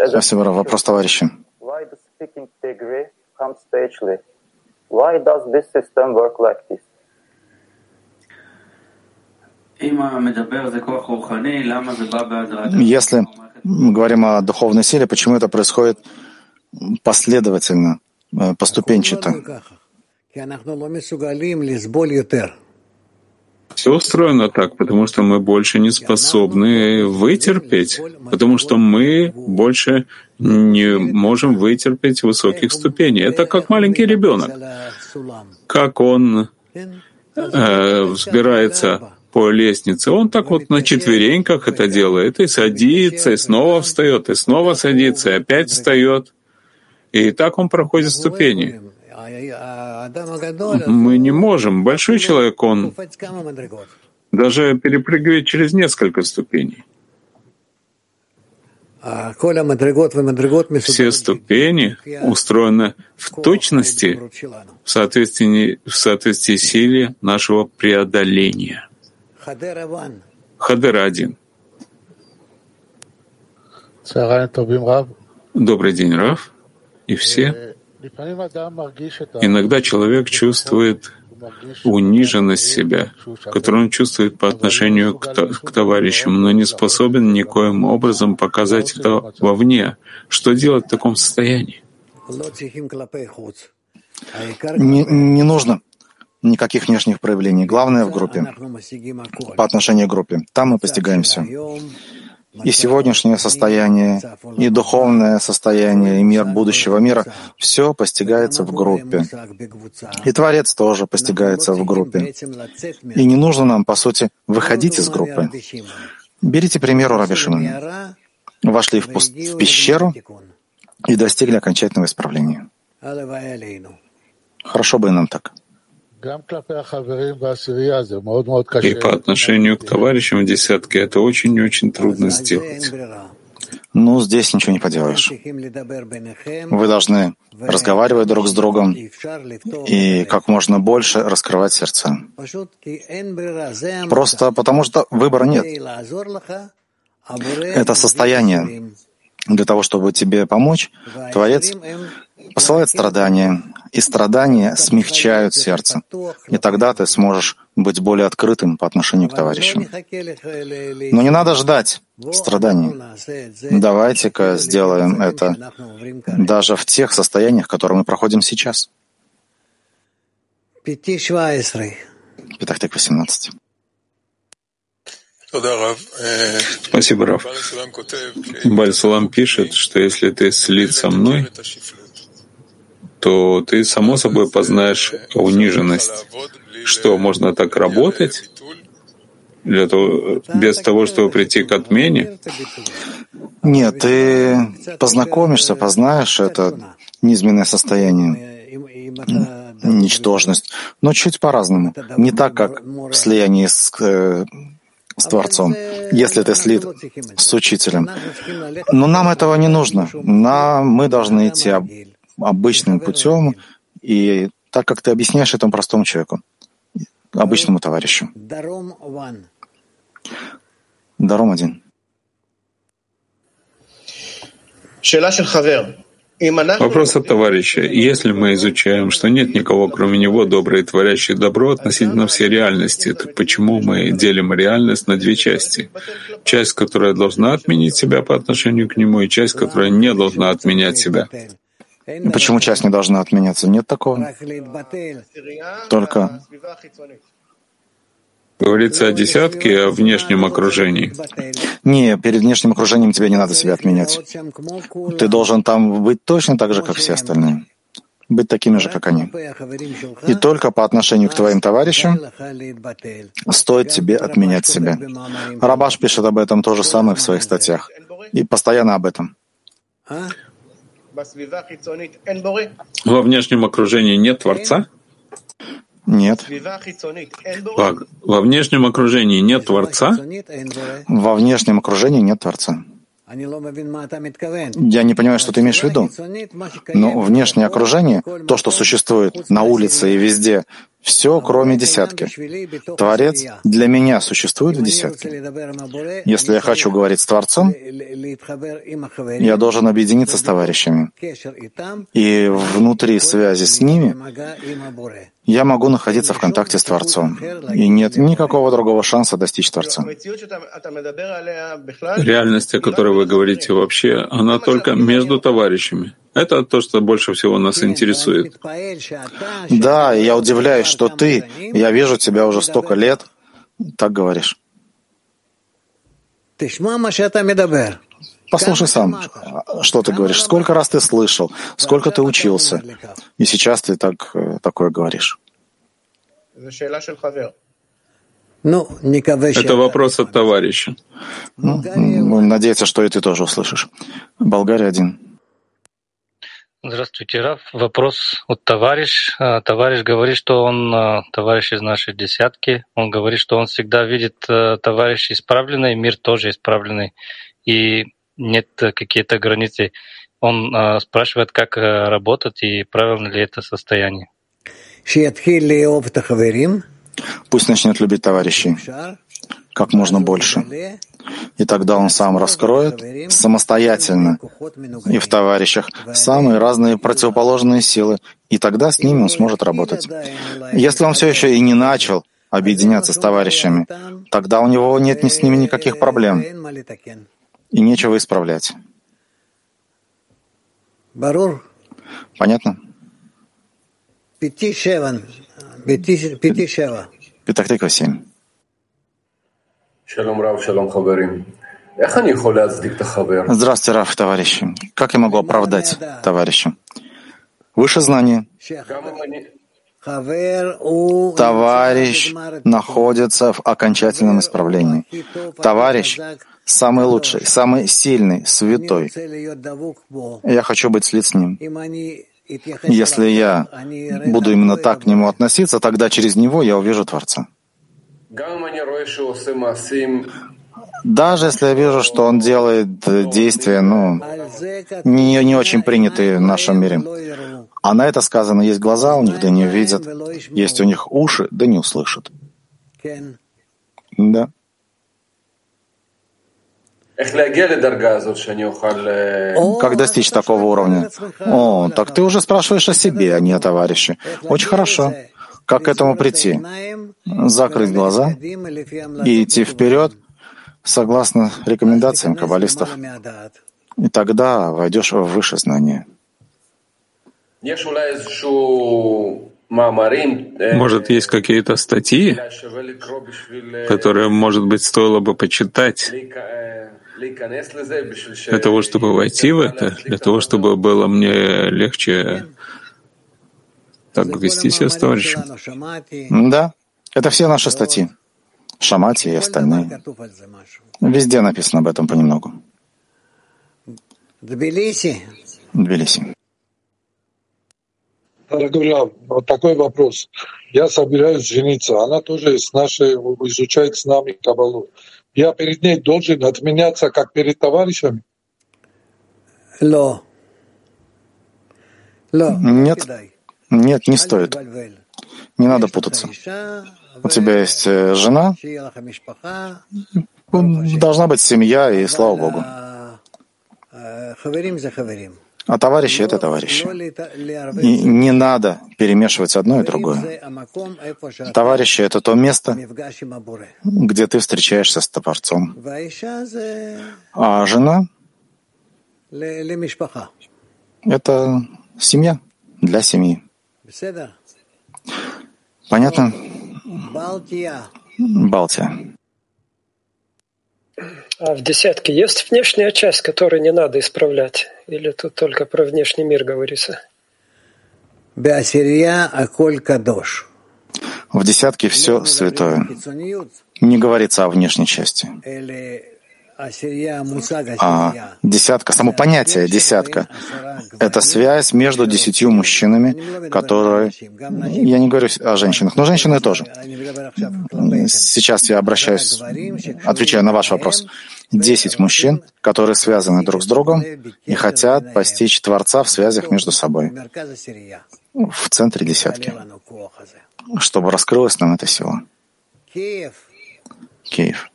[0.08, 1.30] Спасибо, вопрос товарища.
[4.90, 6.80] Why does this system work like this?
[12.80, 13.26] Если
[13.64, 15.98] мы говорим о духовной силе, почему это происходит
[17.02, 17.98] последовательно,
[18.32, 19.62] э, поступенчато?
[23.74, 30.06] Все устроено так, потому что мы больше не способны вытерпеть, потому что мы больше
[30.38, 33.22] не можем вытерпеть высоких ступеней.
[33.22, 34.50] Это как маленький ребенок,
[35.66, 40.10] как он э, взбирается по лестнице.
[40.10, 45.30] Он так вот на четвереньках это делает, и садится, и снова встает, и снова садится,
[45.30, 46.32] и опять встает.
[47.12, 48.80] И так он проходит ступени.
[50.86, 51.84] Мы не можем.
[51.84, 52.94] Большой человек, он
[54.32, 56.84] даже перепрыгивает через несколько ступеней.
[60.80, 64.20] Все ступени устроены в точности
[64.84, 68.89] в соответствии, в соответствии силе нашего преодоления.
[70.58, 71.36] Хадер один.
[75.54, 76.52] Добрый день, Раф,
[77.08, 77.74] и все.
[79.40, 81.12] Иногда человек чувствует
[81.82, 88.36] униженность себя, которую он чувствует по отношению к, к товарищам, но не способен никоим образом
[88.36, 89.96] показать это вовне.
[90.28, 91.82] Что делать в таком состоянии?
[94.76, 95.80] Не, не нужно
[96.42, 97.66] никаких внешних проявлений.
[97.66, 98.54] Главное в группе,
[99.56, 100.40] по отношению к группе.
[100.52, 101.46] Там мы постигаем все.
[102.64, 104.20] И сегодняшнее состояние,
[104.58, 107.24] и духовное состояние, и мир будущего мира—
[107.56, 109.24] все постигается в группе.
[110.24, 112.34] И Творец тоже постигается в группе.
[113.14, 115.48] И не нужно нам, по сути, выходить из группы.
[116.42, 117.36] Берите пример у Раби.
[118.62, 119.32] Вошли в, пуст...
[119.32, 120.12] в пещеру
[121.06, 122.68] и достигли окончательного исправления.
[124.64, 125.52] Хорошо бы и нам так.
[128.82, 132.92] И по отношению к товарищам в десятке это очень-очень трудно сделать.
[133.92, 135.30] Ну, здесь ничего не поделаешь.
[136.70, 138.96] Вы должны разговаривать друг с другом
[139.86, 142.16] и как можно больше раскрывать сердца.
[144.08, 145.64] Просто потому что выбора нет.
[147.28, 148.92] Это состояние
[149.46, 150.90] для того, чтобы тебе помочь.
[151.32, 151.72] Творец
[152.54, 156.02] посылает страдания, и страдания смягчают сердце.
[156.48, 159.86] И тогда ты сможешь быть более открытым по отношению к товарищам.
[161.12, 162.00] Но не надо ждать
[162.32, 162.94] страданий.
[163.70, 165.72] Давайте-ка сделаем это
[166.26, 168.90] даже в тех состояниях, которые мы проходим сейчас.
[172.58, 173.50] Пятахтек 18.
[176.82, 177.46] Спасибо, Раф.
[178.64, 181.48] Бальсалам пишет, что если ты слит со мной,
[183.20, 186.26] то ты само собой познаешь униженность.
[186.84, 188.50] Что, можно так работать?
[189.62, 192.38] Для того, без того, чтобы прийти к отмене?
[193.62, 194.56] Нет, ты
[194.98, 198.80] познакомишься, познаешь это низменное состояние,
[199.82, 201.94] ничтожность, но чуть по-разному.
[202.16, 204.46] Не так, как в слиянии с, э,
[205.16, 205.74] с Творцом,
[206.12, 206.84] если ты слит
[207.36, 208.08] с учителем.
[208.92, 210.08] Но нам этого не нужно.
[210.14, 211.70] Нам, мы должны идти
[212.40, 213.56] обычным путем
[214.02, 216.40] и так, как ты объясняешь этому простому человеку,
[217.32, 218.28] обычному товарищу.
[221.18, 221.82] Даром один.
[226.78, 227.82] Вопрос от товарища.
[227.82, 233.12] Если мы изучаем, что нет никого, кроме него, добрый и творящий добро относительно всей реальности,
[233.12, 235.90] то почему мы делим реальность на две части?
[236.44, 240.96] Часть, которая должна отменить себя по отношению к нему, и часть, которая не должна отменять
[240.96, 241.28] себя.
[242.32, 243.68] Почему часть не должна отменяться?
[243.68, 244.34] Нет такого.
[245.88, 246.42] Только
[248.60, 251.14] Говорится о десятке, о внешнем окружении.
[251.82, 254.20] Не, перед внешним окружением тебе не надо себя отменять.
[255.18, 257.64] Ты должен там быть точно так же, как все остальные.
[258.28, 259.32] Быть такими же, как они.
[260.26, 262.20] И только по отношению к твоим товарищам
[263.48, 264.98] стоит тебе отменять себя.
[265.60, 267.90] Рабаш пишет об этом то же самое в своих статьях.
[268.32, 269.36] И постоянно об этом.
[273.04, 274.86] Во внешнем окружении нет Творца?
[276.06, 276.44] Нет.
[277.76, 280.16] Во, во внешнем окружении нет Творца?
[281.08, 282.84] Во внешнем окружении нет Творца.
[283.32, 286.10] Я не понимаю, что ты имеешь в виду.
[286.94, 290.64] Но внешнее окружение, то, что существует на улице и везде,
[291.02, 292.26] все, кроме десятки.
[292.96, 295.28] Творец для меня существует в десятке.
[296.24, 297.74] Если я хочу говорить с Творцом,
[299.38, 301.10] я должен объединиться с товарищами.
[302.12, 304.14] И внутри связи с ними
[305.44, 307.38] я могу находиться в контакте с Творцом.
[307.74, 310.04] И нет никакого другого шанса достичь Творца.
[312.16, 316.14] Реальность, о которой вы говорите вообще, она только между товарищами.
[316.34, 318.60] Это то, что больше всего нас интересует.
[319.70, 323.26] Да, я удивляюсь, что ты, я вижу тебя уже столько лет,
[323.96, 324.58] так говоришь.
[328.50, 329.20] Послушай сам,
[329.82, 330.42] что ты говоришь.
[330.42, 332.82] Сколько раз ты слышал, сколько ты учился,
[333.38, 335.38] и сейчас ты так, э, такое говоришь.
[338.62, 340.96] Это вопрос от товарища.
[341.56, 343.88] Ну, надеяться, что и ты тоже услышишь.
[344.38, 345.29] Болгария один.
[346.82, 347.60] Здравствуйте, Раф.
[347.74, 349.32] Вопрос от товарищ.
[349.38, 352.84] А, товарищ говорит, что он а, товарищ из нашей десятки.
[352.94, 357.12] Он говорит, что он всегда видит а, товарища исправленный, мир тоже исправленный.
[357.66, 358.06] И
[358.38, 359.92] нет какие-то границы.
[360.40, 364.28] Он спрашивает, как работать и правильно ли это состояние.
[367.50, 368.74] Пусть начнет любить товарищей
[369.72, 370.98] как можно больше.
[371.58, 374.38] И тогда он сам раскроет самостоятельно
[375.06, 378.18] и в товарищах самые разные противоположные силы,
[378.48, 380.08] и тогда с ними он сможет работать.
[380.72, 383.86] Если он все еще и не начал объединяться с товарищами,
[384.30, 386.42] тогда у него нет ни с ними никаких проблем,
[387.70, 388.72] и нечего исправлять.
[392.38, 392.76] Понятно?
[397.44, 398.24] Петахтиква 7.
[403.48, 404.74] Здравствуйте, Раф, товарищи.
[404.94, 406.74] Как я могу оправдать товарища?
[407.76, 408.46] Выше знания.
[411.36, 412.34] Товарищ
[412.64, 415.04] находится в окончательном исправлении.
[415.62, 416.18] Товарищ
[416.64, 419.12] самый лучший, самый сильный, святой.
[420.42, 421.58] Я хочу быть слит с ним.
[422.82, 423.68] Если я
[424.26, 427.46] буду именно так к нему относиться, тогда через него я увижу Творца.
[431.02, 433.00] Даже если я вижу, что он делает
[433.30, 434.20] действия, ну,
[435.04, 437.02] не, не очень принятые в нашем мире.
[437.82, 440.06] А на это сказано, есть глаза у них, да не увидят,
[440.50, 442.30] есть у них уши, да не услышат.
[444.16, 444.48] Да.
[449.78, 451.10] Как достичь такого уровня?
[451.40, 454.16] О, так ты уже спрашиваешь о себе, а не о товарище.
[454.44, 455.12] Очень хорошо.
[455.70, 456.60] Как к этому прийти?
[457.24, 458.32] Закрыть глаза
[459.24, 460.12] и идти вперед
[460.82, 462.88] согласно рекомендациям каббалистов.
[463.96, 466.06] И тогда войдешь в высшее знание.
[470.82, 472.36] Может, есть какие-то статьи,
[473.86, 476.12] которые, может быть, стоило бы почитать
[478.48, 482.46] для того, чтобы войти в это, для того, чтобы было мне легче
[484.12, 486.50] так вести себя с товарищем.
[486.50, 486.72] Да,
[487.14, 488.08] это все наши статьи.
[488.78, 490.02] Шамати и остальные.
[491.00, 492.52] Везде написано об этом понемногу.
[494.40, 495.20] Тбилиси.
[495.74, 496.34] Тбилиси.
[498.48, 500.28] Дорогой вот такой вопрос.
[500.72, 502.00] Я собираюсь жениться.
[502.00, 504.88] Она тоже с нашей, изучает с нами Кабалу.
[505.34, 508.24] Я перед ней должен отменяться, как перед товарищами?
[512.32, 513.06] Нет.
[513.70, 514.56] Нет, не стоит.
[515.58, 516.28] Не надо путаться.
[517.22, 518.54] У тебя есть э, жена,
[520.52, 522.64] должна быть семья, и слава Богу.
[525.66, 526.84] А товарищи— это товарищи.
[527.82, 530.40] И не надо перемешивать одно и другое.
[531.52, 532.76] Товарищи— это то место,
[533.84, 535.76] где ты встречаешься с Творцом.
[537.32, 538.06] А жена—
[541.02, 541.62] это
[541.98, 542.40] семья
[542.80, 543.49] для семьи.
[545.88, 546.32] Понятно?
[548.24, 548.94] Балтия.
[551.38, 554.68] А в десятке есть внешняя часть, которую не надо исправлять?
[554.86, 557.00] Или тут только про внешний мир говорится?
[561.32, 562.86] В десятке все святое.
[563.80, 565.28] Не говорится о внешней части.
[567.78, 570.28] А десятка, само понятие десятка—
[570.98, 574.12] это связь между десятью мужчинами, которые...
[574.20, 576.64] Я не говорю о женщинах, но женщины тоже.
[578.08, 579.40] Сейчас я обращаюсь,
[580.04, 581.06] отвечаю на ваш вопрос.
[581.50, 584.04] Десять мужчин, которые связаны друг с другом
[584.44, 587.12] и хотят постичь Творца в связях между собой
[588.34, 589.52] в центре десятки,
[590.78, 592.22] чтобы раскрылась нам эта сила.
[594.22, 594.70] Киев.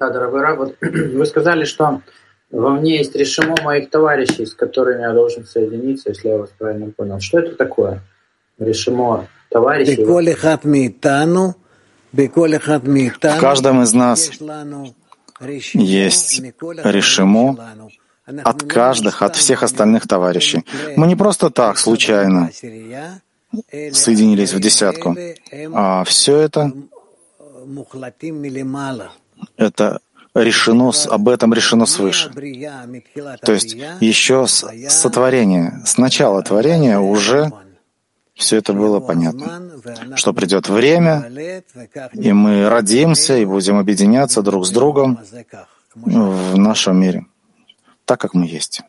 [0.00, 2.00] Да, дорогой Раб, вот вы сказали, что
[2.50, 6.90] во мне есть решимо моих товарищей, с которыми я должен соединиться, если я вас правильно
[6.90, 7.20] понял.
[7.20, 8.02] Что это такое?
[8.58, 9.96] Решимо товарищей?
[13.36, 14.30] В каждом из нас
[15.74, 17.56] есть решимо
[18.42, 20.64] от каждых, от всех остальных товарищей.
[20.96, 22.50] Мы не просто так, случайно
[23.92, 25.14] соединились в десятку,
[25.74, 26.72] а все это
[29.56, 30.00] это
[30.34, 32.30] решено, об этом решено свыше.
[33.42, 37.50] То есть еще с сотворения, с начала творения уже
[38.34, 39.70] все это было понятно,
[40.16, 41.30] что придет время,
[42.14, 45.18] и мы родимся и будем объединяться друг с другом
[45.94, 47.26] в нашем мире,
[48.04, 48.82] так как мы есть.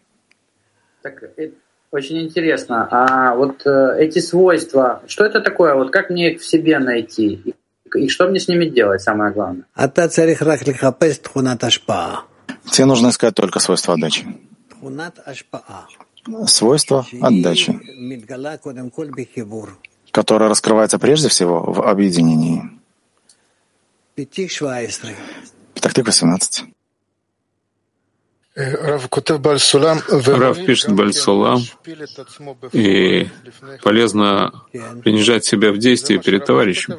[1.02, 1.49] Так, э,
[1.89, 2.88] очень интересно.
[2.91, 5.74] А вот э, эти свойства, что это такое?
[5.74, 7.41] Вот как мне их в себе найти?
[7.43, 7.56] И
[8.10, 9.66] что мне с ними делать, самое главное?
[12.72, 14.26] Тебе нужно искать только свойства отдачи.
[16.48, 17.80] Свойство отдачи,
[20.12, 22.64] которое раскрывается прежде всего в объединении.
[25.74, 26.66] Пятактык 18.
[28.56, 29.08] Рав
[30.66, 31.62] пишет Бальсулам,
[32.74, 33.28] и
[33.82, 34.66] полезно
[35.04, 36.95] принижать себя в действии перед товарищем.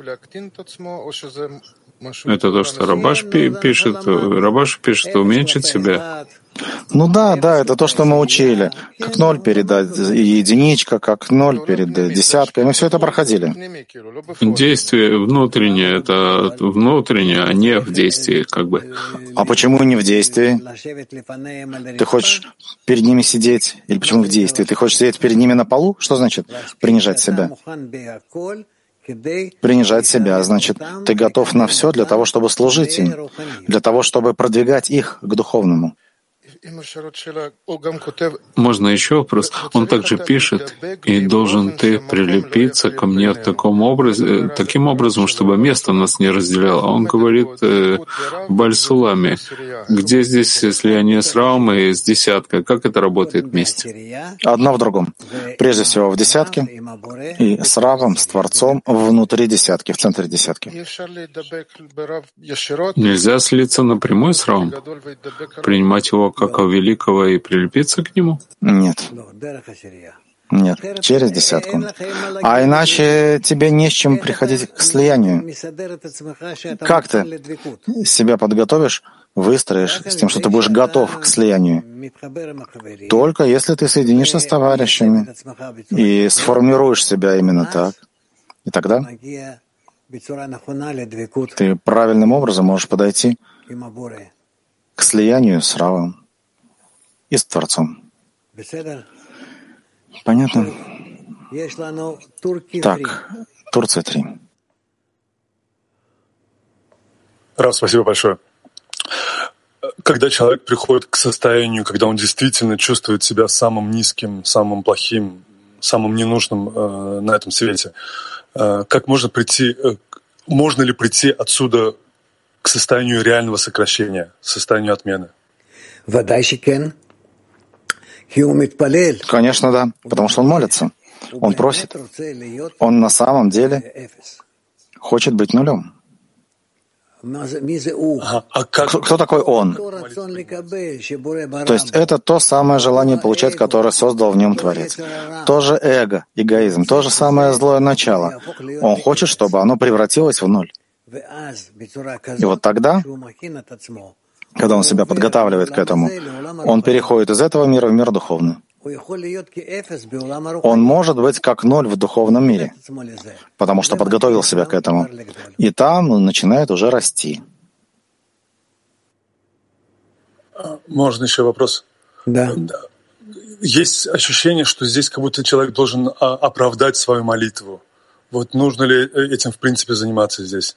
[2.25, 4.07] Это то, что Рабаш пишет.
[4.07, 6.27] Рабаш пишет, уменьшить себя.
[6.91, 8.71] Ну да, да, это то, что мы учили.
[8.99, 12.65] Как ноль перед единичка, как ноль перед десяткой.
[12.65, 13.53] Мы все это проходили.
[14.41, 18.95] Действие внутреннее— это внутреннее, а не в действии, как бы.
[19.35, 20.61] А почему не в действии?
[21.97, 22.43] Ты хочешь
[22.85, 23.77] перед ними сидеть?
[23.89, 24.65] Или почему в действии?
[24.65, 25.97] Ты хочешь сидеть перед ними на полу?
[25.99, 26.47] Что значит
[26.81, 27.51] принижать себя?
[29.05, 33.29] Принижать себя, значит, ты готов на все для того, чтобы служить им,
[33.67, 35.97] для того, чтобы продвигать их к духовному.
[38.57, 39.53] Можно еще вопрос?
[39.73, 45.57] Он также пишет, и должен ты прилепиться ко мне в таком образе, таким образом, чтобы
[45.57, 46.87] место нас не разделяло.
[46.87, 47.99] Он говорит э,
[48.49, 49.39] в Бальсуламе,
[49.89, 54.37] где здесь слияние с и с десяткой, как это работает вместе?
[54.45, 55.15] Одно в другом.
[55.59, 56.69] Прежде всего в десятке,
[57.41, 60.69] и с Равом, с Творцом внутри десятки, в центре десятки.
[62.97, 64.73] Нельзя слиться напрямую с Равом,
[65.63, 68.39] принимать его как великого великого и прилепиться к нему?
[68.61, 69.11] Нет.
[70.53, 71.83] Нет, через десятку.
[72.43, 75.51] А иначе тебе не с чем приходить к слиянию.
[76.79, 77.41] Как ты
[78.05, 79.03] себя подготовишь,
[79.35, 81.83] выстроишь с тем, что ты будешь готов к слиянию?
[83.09, 85.27] Только если ты соединишься с товарищами
[85.89, 87.95] и сформируешь себя именно так.
[88.67, 89.01] И тогда
[91.57, 93.39] ты правильным образом можешь подойти
[94.95, 96.22] к слиянию с Равом
[97.33, 98.13] и с Творцом.
[100.23, 100.71] Понятно?
[102.83, 103.31] Так,
[103.73, 104.25] Турция 3.
[107.57, 108.37] Рав, спасибо большое.
[110.03, 115.43] Когда человек приходит к состоянию, когда он действительно чувствует себя самым низким, самым плохим,
[115.81, 117.95] самым ненужным э, на этом свете,
[118.55, 119.97] э, как можно прийти, э,
[120.47, 121.97] можно ли прийти отсюда
[122.61, 125.31] к состоянию реального сокращения, состоянию отмены?
[129.27, 130.91] Конечно, да, потому что он молится,
[131.33, 131.97] он просит.
[132.79, 134.11] Он на самом деле
[134.99, 135.95] хочет быть нулем.
[137.25, 138.91] А как...
[138.91, 139.75] Кто такой он?
[139.75, 144.99] То есть это то самое желание получать, которое создал в нем Творец.
[145.47, 148.41] Тоже эго, эгоизм, то же самое злое начало.
[148.81, 150.73] Он хочет, чтобы оно превратилось в ноль.
[152.39, 153.03] И вот тогда
[154.55, 156.11] когда он себя подготавливает к этому,
[156.65, 158.57] он переходит из этого мира в мир духовный.
[160.63, 162.75] Он может быть как ноль в духовном мире,
[163.57, 165.09] потому что подготовил себя к этому.
[165.57, 167.43] И там он начинает уже расти.
[170.89, 171.85] Можно еще вопрос?
[172.27, 172.55] Да.
[173.61, 177.81] Есть ощущение, что здесь как будто человек должен а, оправдать свою молитву.
[178.31, 180.77] Вот нужно ли этим в принципе заниматься здесь?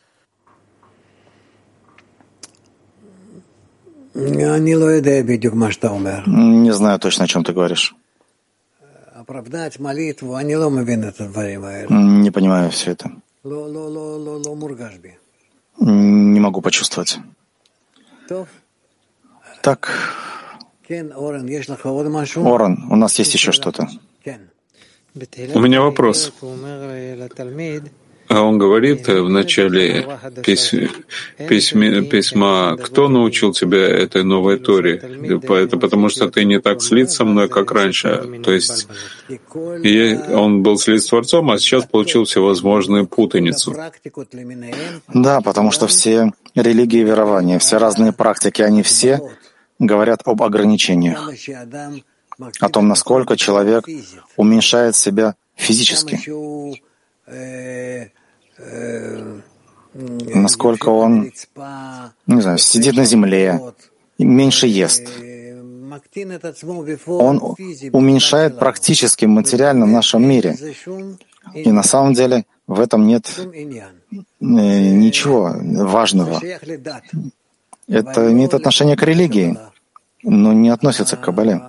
[6.26, 7.94] Не знаю точно, о чем ты говоришь.
[11.90, 13.12] Не понимаю все это.
[15.80, 17.20] Не могу почувствовать.
[19.62, 19.90] Так,
[22.46, 23.88] Оран, у нас есть еще что-то.
[25.56, 26.32] У меня вопрос.
[28.28, 30.08] А он говорит в начале
[30.44, 30.90] письма,
[31.48, 34.96] письма, письма, кто научил тебя этой новой Торе?
[34.96, 38.42] Это потому, что ты не так слит со мной, как раньше.
[38.44, 38.88] То есть
[40.34, 43.76] он был слит с Творцом, а сейчас получил всевозможную путаницу.
[45.14, 49.20] Да, потому что все религии и верования, все разные практики, они все
[49.78, 51.32] говорят об ограничениях,
[52.60, 53.86] о том, насколько человек
[54.36, 56.20] уменьшает себя физически,
[59.98, 61.32] насколько он,
[62.28, 63.60] не знаю, сидит на земле,
[64.18, 65.10] меньше ест.
[67.08, 67.56] Он
[67.92, 70.56] уменьшает практически материально в нашем мире.
[71.54, 73.44] И на самом деле в этом нет э,
[74.42, 76.42] ничего важного.
[77.88, 79.58] Это имеет отношение к религии,
[80.24, 81.62] но не относится к Кабале.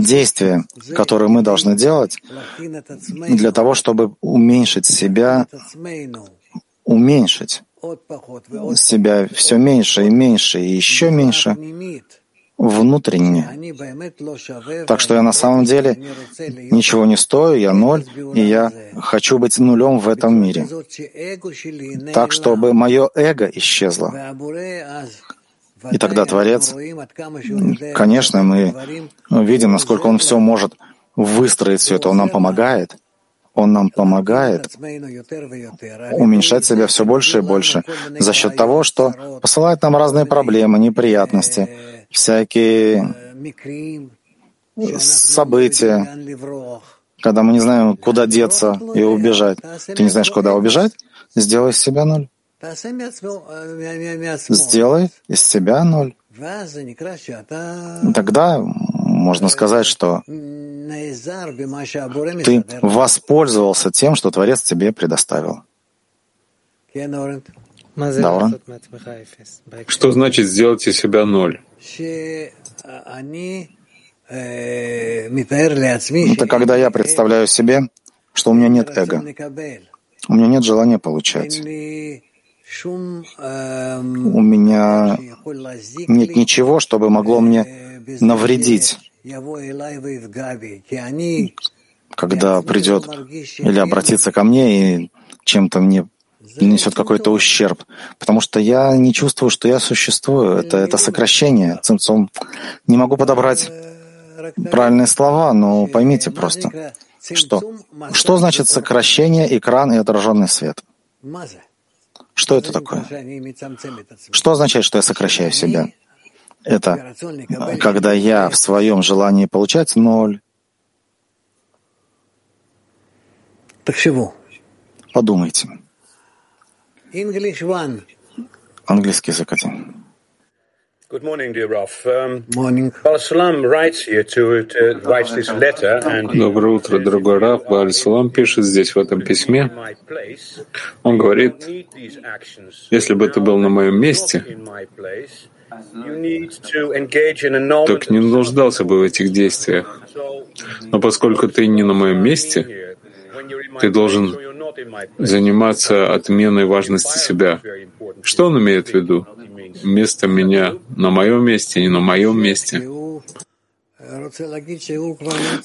[0.00, 0.64] Действия,
[0.94, 2.18] которые мы должны делать
[2.58, 5.46] для того, чтобы уменьшить себя,
[6.84, 7.62] уменьшить
[8.76, 11.56] себя все меньше и меньше и еще меньше
[12.56, 13.74] внутренне.
[14.86, 15.96] Так что я на самом деле
[16.70, 18.04] ничего не стою, я ноль,
[18.34, 20.66] и я хочу быть нулем в этом мире.
[22.12, 24.12] Так, чтобы мое эго исчезло.
[25.92, 26.74] И тогда Творец,
[27.94, 28.74] конечно, мы
[29.30, 30.74] видим, насколько Он все может
[31.16, 32.96] выстроить все это, Он нам помогает.
[33.54, 34.74] Он нам помогает
[36.12, 37.84] уменьшать себя все больше и больше
[38.18, 41.68] за счет того, что посылает нам разные проблемы, неприятности,
[42.10, 43.14] всякие
[44.98, 46.04] события,
[47.20, 49.58] когда мы не знаем, куда деться и убежать.
[49.86, 50.92] Ты не знаешь, куда убежать?
[51.36, 52.28] Сделай из себя ноль.
[54.48, 56.14] Сделай из себя ноль.
[58.14, 65.62] Тогда можно сказать, что ты воспользовался тем, что Творец тебе предоставил.
[67.96, 68.50] Да?
[69.86, 71.60] Что значит сделать из себя ноль?
[74.28, 77.88] Это когда я представляю себе,
[78.32, 79.22] что у меня нет эго.
[80.28, 81.60] У меня нет желания получать.
[82.82, 85.18] У меня
[86.08, 88.98] нет ничего, чтобы могло мне навредить,
[92.14, 93.08] когда придет
[93.58, 95.10] или обратится ко мне и
[95.44, 96.06] чем-то мне
[96.60, 97.84] несет какой-то ущерб,
[98.18, 100.58] потому что я не чувствую, что я существую.
[100.58, 101.78] Это, это сокращение.
[101.82, 102.30] Цимцом.
[102.86, 103.70] Не могу подобрать
[104.70, 106.94] правильные слова, но поймите просто,
[107.32, 107.74] что,
[108.12, 110.82] что значит сокращение, экран и отраженный свет?
[112.34, 113.04] Что это такое?
[114.32, 115.88] Что означает, что я сокращаю себя?
[116.64, 117.14] Это
[117.80, 120.40] когда я в своем желании получать ноль.
[125.12, 125.68] Подумайте.
[128.86, 130.03] Английский язык один.
[131.14, 132.04] Good morning, dear Ralph.
[132.06, 132.90] Um, morning.
[133.18, 137.66] Salam writes here to, to writes this letter, and Доброе утро, дорогой Раф.
[137.68, 139.70] Баль Салам пишет здесь в этом письме.
[141.04, 141.64] Он говорит,
[142.90, 144.44] если бы ты был на моем месте,
[147.86, 150.02] так не нуждался бы в этих действиях.
[150.90, 152.96] Но поскольку ты не на моем месте,
[153.80, 154.36] ты должен
[155.18, 157.60] заниматься отменой важности себя.
[158.22, 159.28] Что он имеет в виду?
[159.82, 162.88] Место меня на моем месте, не на моем месте.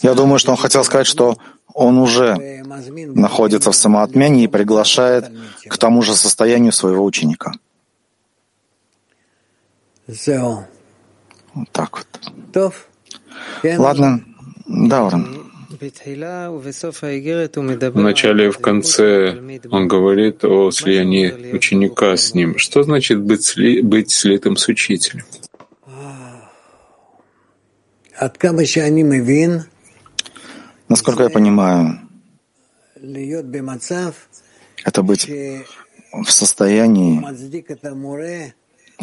[0.02, 1.38] Я думаю, что он хотел сказать, что
[1.74, 2.36] он уже
[3.16, 5.32] находится в самоотмене и приглашает
[5.68, 7.54] к тому же состоянию своего ученика.
[11.54, 12.08] Вот так вот.
[13.64, 14.24] Ладно,
[14.68, 15.49] Дауран.
[17.94, 22.58] В начале и в конце он говорит о слиянии ученика с ним.
[22.58, 25.24] Что значит быть, сли, быть слитым с учителем?
[30.90, 32.00] Насколько я понимаю,
[34.84, 35.30] это быть
[36.12, 37.24] в состоянии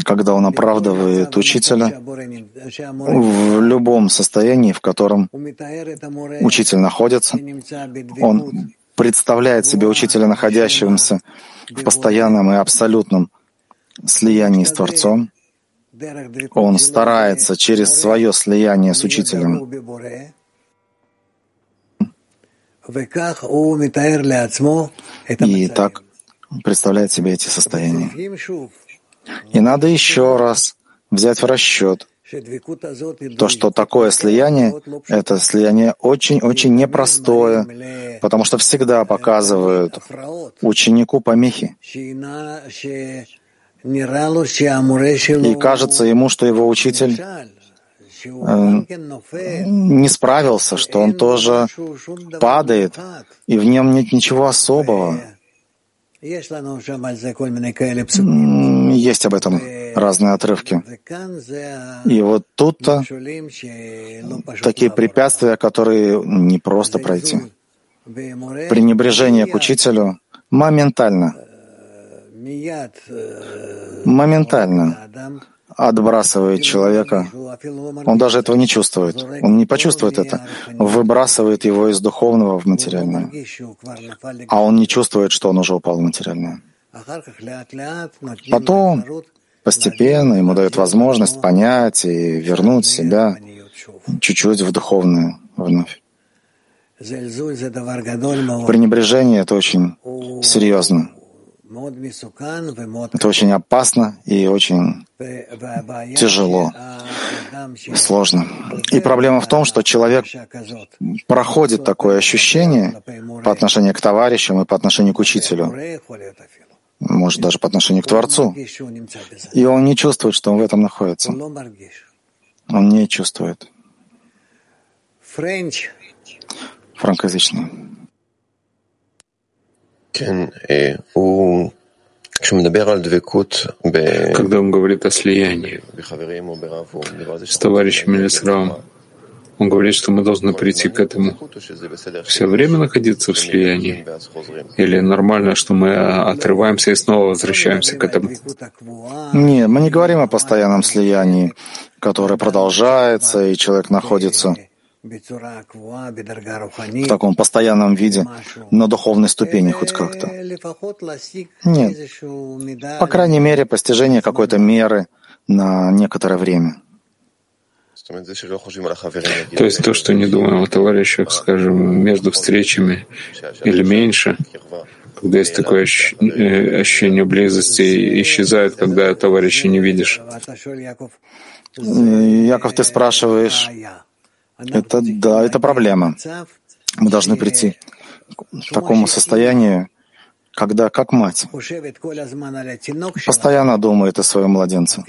[0.05, 7.39] когда он оправдывает учителя в любом состоянии, в котором учитель находится,
[8.21, 11.21] он представляет себе учителя, находящегося
[11.71, 13.31] в постоянном и абсолютном
[14.05, 15.31] слиянии с Творцом,
[16.55, 19.71] он старается через свое слияние с учителем.
[25.39, 26.03] И так
[26.63, 28.11] представляет себе эти состояния.
[29.53, 30.77] И надо еще раз
[31.11, 32.07] взять в расчет
[33.39, 34.75] то, что такое слияние,
[35.09, 39.99] это слияние очень-очень непростое, потому что всегда показывают
[40.61, 41.77] ученику помехи.
[45.45, 47.23] И кажется ему, что его учитель
[48.25, 48.31] э,
[49.67, 51.69] не справился, что он тоже
[52.41, 52.99] падает,
[53.47, 55.21] и в нем нет ничего особого.
[58.95, 59.61] Есть об этом
[59.95, 60.83] разные отрывки.
[62.05, 63.05] И вот тут-то
[64.63, 67.39] такие препятствия, которые не просто пройти.
[68.05, 70.19] Пренебрежение к учителю
[70.51, 71.35] моментально,
[74.05, 75.09] моментально
[75.77, 77.29] отбрасывает человека.
[78.05, 79.23] Он даже этого не чувствует.
[79.43, 80.47] Он не почувствует это.
[80.73, 83.31] Выбрасывает его из духовного в материальное.
[84.49, 86.61] А он не чувствует, что он уже упал в материальное.
[88.51, 89.05] Потом
[89.63, 93.37] постепенно ему дают возможность понять и вернуть себя
[94.21, 96.01] чуть-чуть в духовное вновь.
[96.99, 99.97] Пренебрежение— это очень
[100.43, 101.11] серьезно.
[103.13, 105.07] Это очень опасно и очень
[106.17, 106.73] тяжело,
[107.95, 108.47] сложно.
[108.93, 110.27] И проблема в том, что человек
[111.27, 113.03] проходит такое ощущение
[113.43, 115.75] по отношению к товарищам и по отношению к учителю,
[117.01, 118.55] может даже по отношению к Творцу,
[119.53, 121.33] и он не чувствует, что он в этом находится.
[122.69, 123.71] Он не чувствует.
[126.95, 127.96] Франкоязычный.
[134.35, 135.83] Когда он говорит о слиянии
[137.47, 138.83] с товарищами или с Равом,
[139.59, 141.35] он говорит, что мы должны прийти к этому.
[142.25, 144.05] Все время находиться в слиянии?
[144.77, 148.31] Или нормально, что мы отрываемся и снова возвращаемся к этому?
[149.33, 151.55] Нет, мы не говорим о постоянном слиянии,
[152.01, 154.55] которое продолжается, и человек находится
[155.03, 158.25] в таком постоянном виде
[158.71, 160.27] на духовной ступени хоть как-то.
[161.65, 162.11] Нет.
[162.99, 165.07] По крайней мере, постижение какой-то меры
[165.47, 166.77] на некоторое время.
[168.09, 173.07] То есть то, что не думаем о товарищах, скажем, между встречами
[173.65, 174.37] или меньше,
[175.21, 180.21] когда есть такое э, ощущение близости, исчезает, когда товарища не видишь.
[181.77, 183.69] Яков, ты спрашиваешь,
[184.59, 186.17] это да, это проблема.
[186.99, 187.79] Мы должны прийти
[188.37, 189.89] к такому состоянию,
[190.53, 191.47] когда, как мать,
[193.27, 195.05] постоянно думает о своем младенце.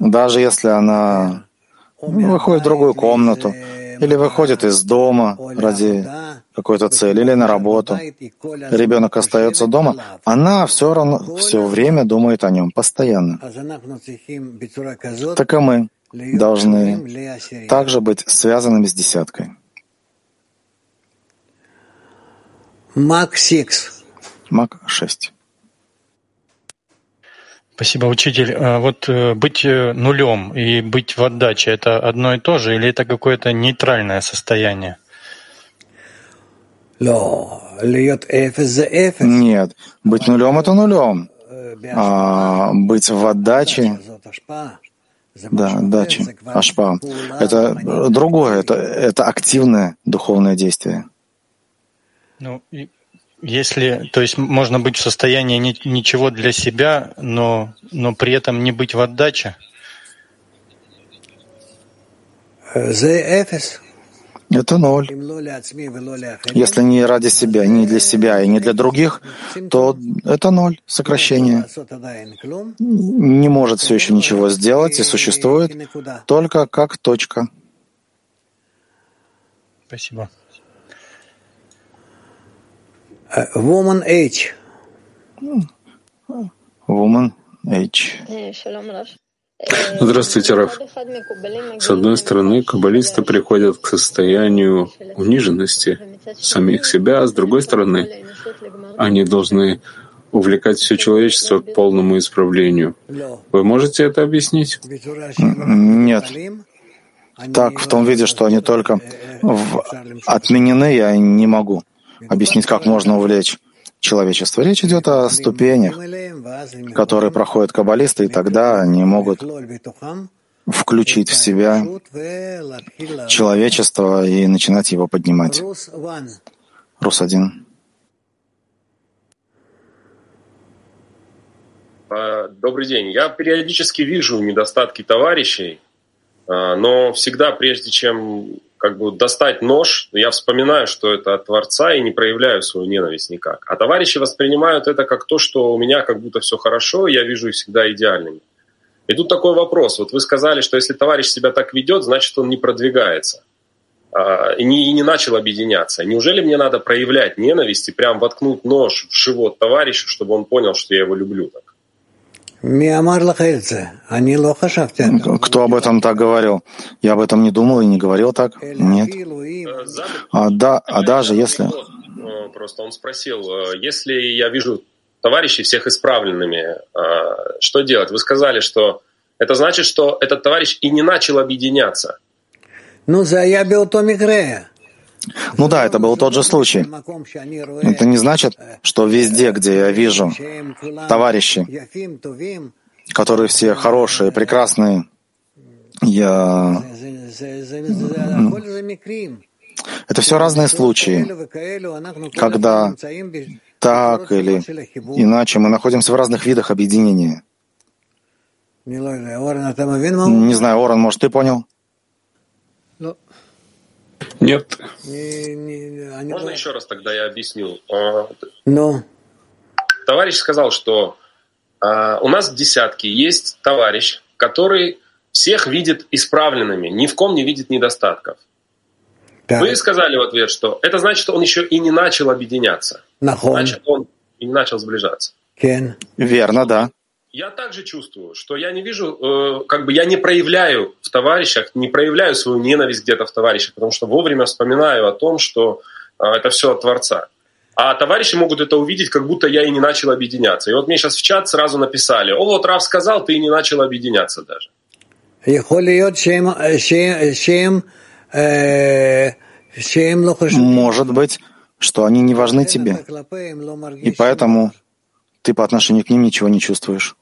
[0.00, 1.44] Даже если она
[2.00, 3.54] выходит в другую комнату,
[4.00, 6.08] или выходит из дома ради
[6.54, 7.98] какой-то цели, или на работу,
[8.70, 13.38] ребенок остается дома, она все равно все время думает о нем, постоянно.
[15.36, 19.50] Так и мы должны также быть связанными с десяткой.
[22.94, 24.04] Мак 6.
[24.50, 25.32] Мак 6.
[27.74, 28.54] Спасибо, учитель.
[28.54, 32.76] А вот э, быть э, нулем и быть в отдаче— это одно и то же,
[32.76, 34.98] или это какое-то нейтральное состояние?
[39.24, 41.30] Нет, быть нулем— это нулем.
[41.94, 43.98] А быть в отдаче
[45.34, 46.98] да, дача, ашпа.
[47.40, 51.06] Это другое, это, это активное духовное действие.
[52.38, 52.62] Ну,
[53.40, 58.62] если, то есть можно быть в состоянии ни, ничего для себя, но, но при этом
[58.62, 59.56] не быть в отдаче?
[62.74, 63.58] Это
[64.78, 65.08] ноль.
[66.54, 69.22] Если не ради себя, не для себя и не для других,
[69.70, 71.66] то это ноль, сокращение.
[72.78, 75.90] Не может все еще ничего сделать и существует
[76.26, 77.48] только как точка.
[79.86, 80.28] Спасибо.
[83.54, 84.54] Woman H.
[86.86, 87.32] Woman
[87.66, 88.18] H.
[90.00, 90.78] Здравствуйте, Раф.
[91.78, 95.98] С одной стороны, каббалисты приходят к состоянию униженности
[96.38, 98.24] самих себя, а с другой стороны,
[98.96, 99.80] они должны
[100.32, 102.96] увлекать все человечество к полному исправлению.
[103.52, 104.80] Вы можете это объяснить?
[105.38, 106.24] Нет.
[107.52, 109.00] Так, в том виде, что они только
[109.42, 109.84] в...
[110.26, 111.82] отменены, я не могу.
[112.28, 113.58] объяснить, как можно увлечь
[114.02, 114.60] человечество.
[114.62, 115.96] Речь идет о ступенях,
[116.92, 119.42] которые проходят каббалисты, и тогда они могут
[120.66, 121.84] включить в себя
[123.28, 125.62] человечество и начинать его поднимать.
[127.00, 127.48] Рус-1.
[132.10, 133.10] А, добрый день.
[133.10, 135.80] Я периодически вижу недостатки товарищей,
[136.46, 141.94] а, но всегда, прежде чем как бы достать нож, я вспоминаю, что это от Творца,
[141.94, 143.64] и не проявляю свою ненависть никак.
[143.68, 147.48] А товарищи воспринимают это как то, что у меня как будто все хорошо, я вижу
[147.48, 148.40] их всегда идеальными.
[149.06, 150.00] И тут такой вопрос.
[150.00, 153.44] Вот вы сказали, что если товарищ себя так ведет, значит, он не продвигается
[154.10, 156.04] а, и не, и не начал объединяться.
[156.04, 160.74] Неужели мне надо проявлять ненависть и прям воткнуть нож в живот товарищу, чтобы он понял,
[160.74, 161.61] что я его люблю так?
[165.40, 166.62] Кто об этом так говорил?
[167.02, 168.52] Я об этом не думал и не говорил так.
[168.62, 169.10] Нет.
[170.30, 171.66] А, да, а даже если...
[171.66, 174.82] Э, просто он спросил, э, если я вижу
[175.22, 178.10] товарищей всех исправленными, э, что делать?
[178.10, 179.02] Вы сказали, что
[179.38, 182.18] это значит, что этот товарищ и не начал объединяться.
[183.06, 184.02] Ну, за я был то
[185.56, 186.86] ну да, это был тот же случай.
[187.82, 190.32] Это не значит, что везде, где я вижу
[191.08, 191.66] товарищи,
[193.12, 195.04] которые все хорошие, прекрасные,
[196.02, 196.82] я...
[200.08, 201.26] Это все разные случаи,
[202.36, 202.94] когда
[203.78, 204.58] так или
[205.16, 207.42] иначе мы находимся в разных видах объединения.
[208.84, 211.66] Не знаю, Оран, может, ты понял?
[214.40, 214.78] Нет.
[215.04, 217.78] Можно еще раз тогда я объясню?
[217.92, 218.28] А,
[218.64, 219.02] Но.
[220.06, 221.16] Товарищ сказал, что
[221.80, 224.98] а, у нас в десятке есть товарищ, который
[225.32, 228.38] всех видит исправленными, ни в ком не видит недостатков.
[229.48, 229.60] Да.
[229.60, 233.02] Вы сказали в ответ, что это значит, что он еще и не начал объединяться.
[233.20, 233.52] Нахон.
[233.52, 234.06] Значит, он
[234.38, 235.32] и не начал сближаться.
[235.56, 235.96] Кен.
[236.16, 236.90] Верно, да.
[237.32, 241.70] Я также чувствую, что я не вижу, э, как бы я не проявляю в товарищах,
[241.74, 245.80] не проявляю свою ненависть где-то в товарищах, потому что вовремя вспоминаю о том, что
[246.18, 247.28] э, это все от Творца.
[247.74, 250.70] А товарищи могут это увидеть, как будто я и не начал объединяться.
[250.70, 253.48] И вот мне сейчас в чат сразу написали, о, вот Раф сказал, ты и не
[253.48, 254.68] начал объединяться даже.
[260.58, 261.40] Может быть,
[261.78, 263.02] что они не важны тебе.
[264.02, 264.72] И поэтому
[265.40, 267.16] ты по отношению к ним ничего не чувствуешь.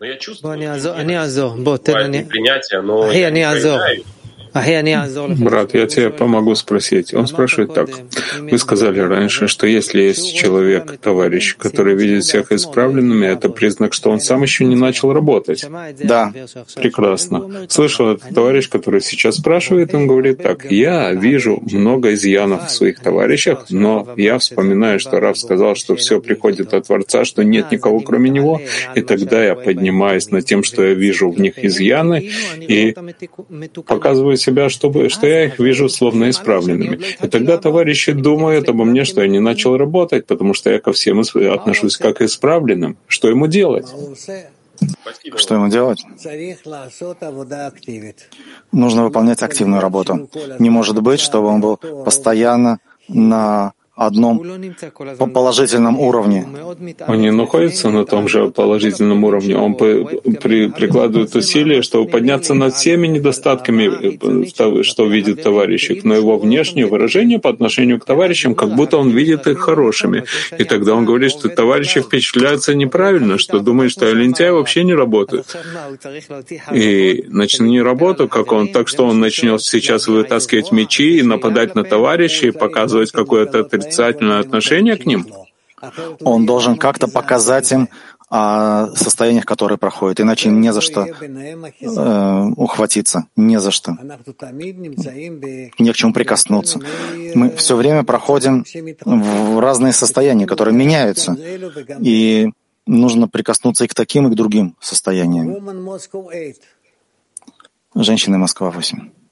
[0.00, 0.54] Но я чувствую,
[2.24, 3.44] принятие, но я не
[3.78, 4.04] проявляю
[5.37, 7.13] Брат, я тебе помогу спросить.
[7.13, 7.89] Он спрашивает так.
[8.39, 14.11] Вы сказали раньше, что если есть человек, товарищ, который видит всех исправленными, это признак, что
[14.11, 15.65] он сам еще не начал работать.
[16.01, 16.31] Да.
[16.75, 17.67] Прекрасно.
[17.67, 20.71] Слышал этот товарищ, который сейчас спрашивает, он говорит так.
[20.71, 26.21] Я вижу много изъянов в своих товарищах, но я вспоминаю, что Раф сказал, что все
[26.21, 28.61] приходит от Творца, что нет никого кроме него,
[28.95, 32.29] и тогда я поднимаюсь над тем, что я вижу в них изъяны,
[32.59, 32.95] и
[33.85, 36.99] показываю себя, чтобы, что я их вижу словно исправленными.
[37.23, 40.91] И тогда товарищи думают обо мне, что я не начал работать, потому что я ко
[40.91, 42.97] всем отношусь как исправленным.
[43.07, 43.87] Что ему делать?
[45.35, 46.05] Что ему делать?
[48.71, 50.29] Нужно выполнять активную работу.
[50.59, 54.43] Не может быть, чтобы он был постоянно на одном
[55.33, 56.45] положительном уровне.
[57.07, 59.57] Он не находится на том же положительном уровне.
[59.57, 63.89] Он при, прикладывает усилия, чтобы подняться над всеми недостатками,
[64.49, 66.01] э, что видит товарищи.
[66.03, 70.25] Но его внешнее выражение по отношению к товарищам, как будто он видит их хорошими.
[70.57, 75.55] И тогда он говорит, что товарищи впечатляются неправильно, что думают, что лентяй вообще не работают.
[76.73, 81.83] И начни работу, как он, так что он начнет сейчас вытаскивать мечи и нападать на
[81.83, 85.25] товарищей, показывать какое-то отрицательное отношение к ним?
[86.21, 87.89] Он должен как-то показать им
[88.27, 93.91] о состояниях, которые проходят, иначе не за что э, ухватиться, не за что,
[95.79, 96.79] не к чему прикоснуться.
[97.35, 98.65] Мы все время проходим
[99.05, 101.37] в разные состояния, которые меняются,
[102.01, 102.49] и
[102.87, 105.55] нужно прикоснуться и к таким, и к другим состояниям.
[107.93, 109.24] Женщины Москва 8.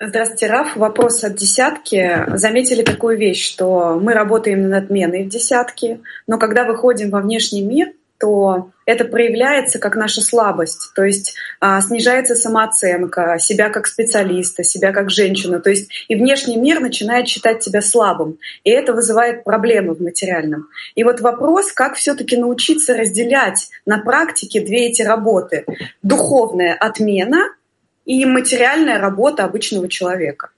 [0.00, 0.76] Здравствуйте, Раф.
[0.76, 2.24] Вопрос от десятки.
[2.36, 7.62] Заметили такую вещь, что мы работаем над отменой в десятке, но когда выходим во внешний
[7.62, 7.88] мир,
[8.20, 14.92] то это проявляется как наша слабость, то есть а, снижается самооценка, себя как специалиста, себя
[14.92, 19.94] как женщину, то есть и внешний мир начинает считать тебя слабым, и это вызывает проблемы
[19.94, 20.68] в материальном.
[20.94, 25.64] И вот вопрос, как все-таки научиться разделять на практике две эти работы:
[26.02, 27.50] духовная отмена
[28.08, 30.50] и материальная работа обычного человека.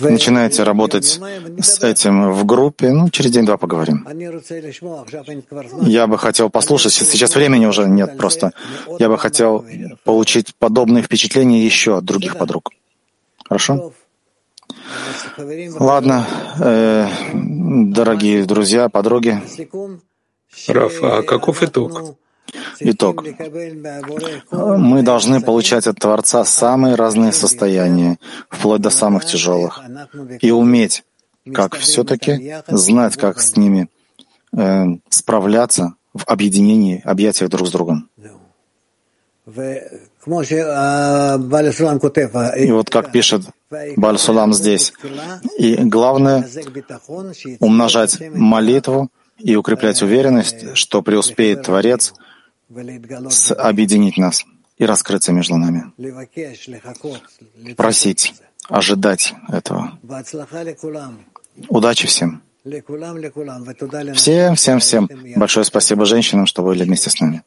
[0.00, 1.20] Начинайте работать
[1.60, 2.90] с этим в группе.
[2.90, 4.08] Ну, через день-два поговорим.
[5.82, 8.52] Я бы хотел послушать, сейчас времени уже нет просто.
[8.98, 9.64] Я бы хотел
[10.02, 12.70] получить подобные впечатления еще от других подруг.
[13.44, 13.92] Хорошо?
[15.38, 16.26] Ладно,
[16.58, 19.40] э, дорогие друзья, подруги.
[20.68, 22.16] Раф, а каков итог?
[22.80, 23.24] Итог.
[24.50, 28.18] Мы должны получать от Творца самые разные состояния,
[28.50, 29.80] вплоть до самых тяжелых,
[30.40, 31.04] и уметь,
[31.54, 33.88] как все-таки знать, как с ними
[34.54, 38.10] э, справляться в объединении, объятиях друг с другом.
[42.56, 43.42] И вот как пишет
[43.96, 44.92] Бальсулам здесь,
[45.58, 46.48] и главное—
[47.60, 52.14] умножать молитву и укреплять уверенность, что преуспеет Творец—
[53.58, 54.44] объединить нас
[54.78, 55.92] и раскрыться между нами.
[57.76, 58.34] Просить,
[58.68, 59.98] ожидать этого.
[61.68, 62.42] Удачи всем.
[64.14, 65.08] Всем, всем, всем.
[65.36, 67.42] Большое спасибо женщинам, что были вместе с нами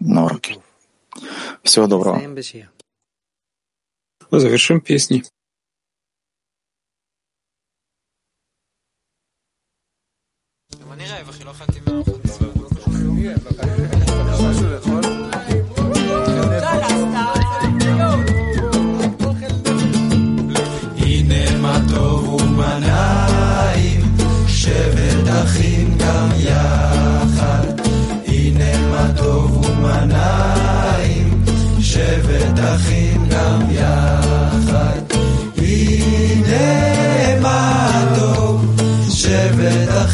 [0.00, 0.56] на уроке.
[1.62, 2.20] Всего доброго.
[4.30, 5.22] Завершим песни.
[10.96, 12.16] אני רעב, אחי, לא אכלתי מארוחת.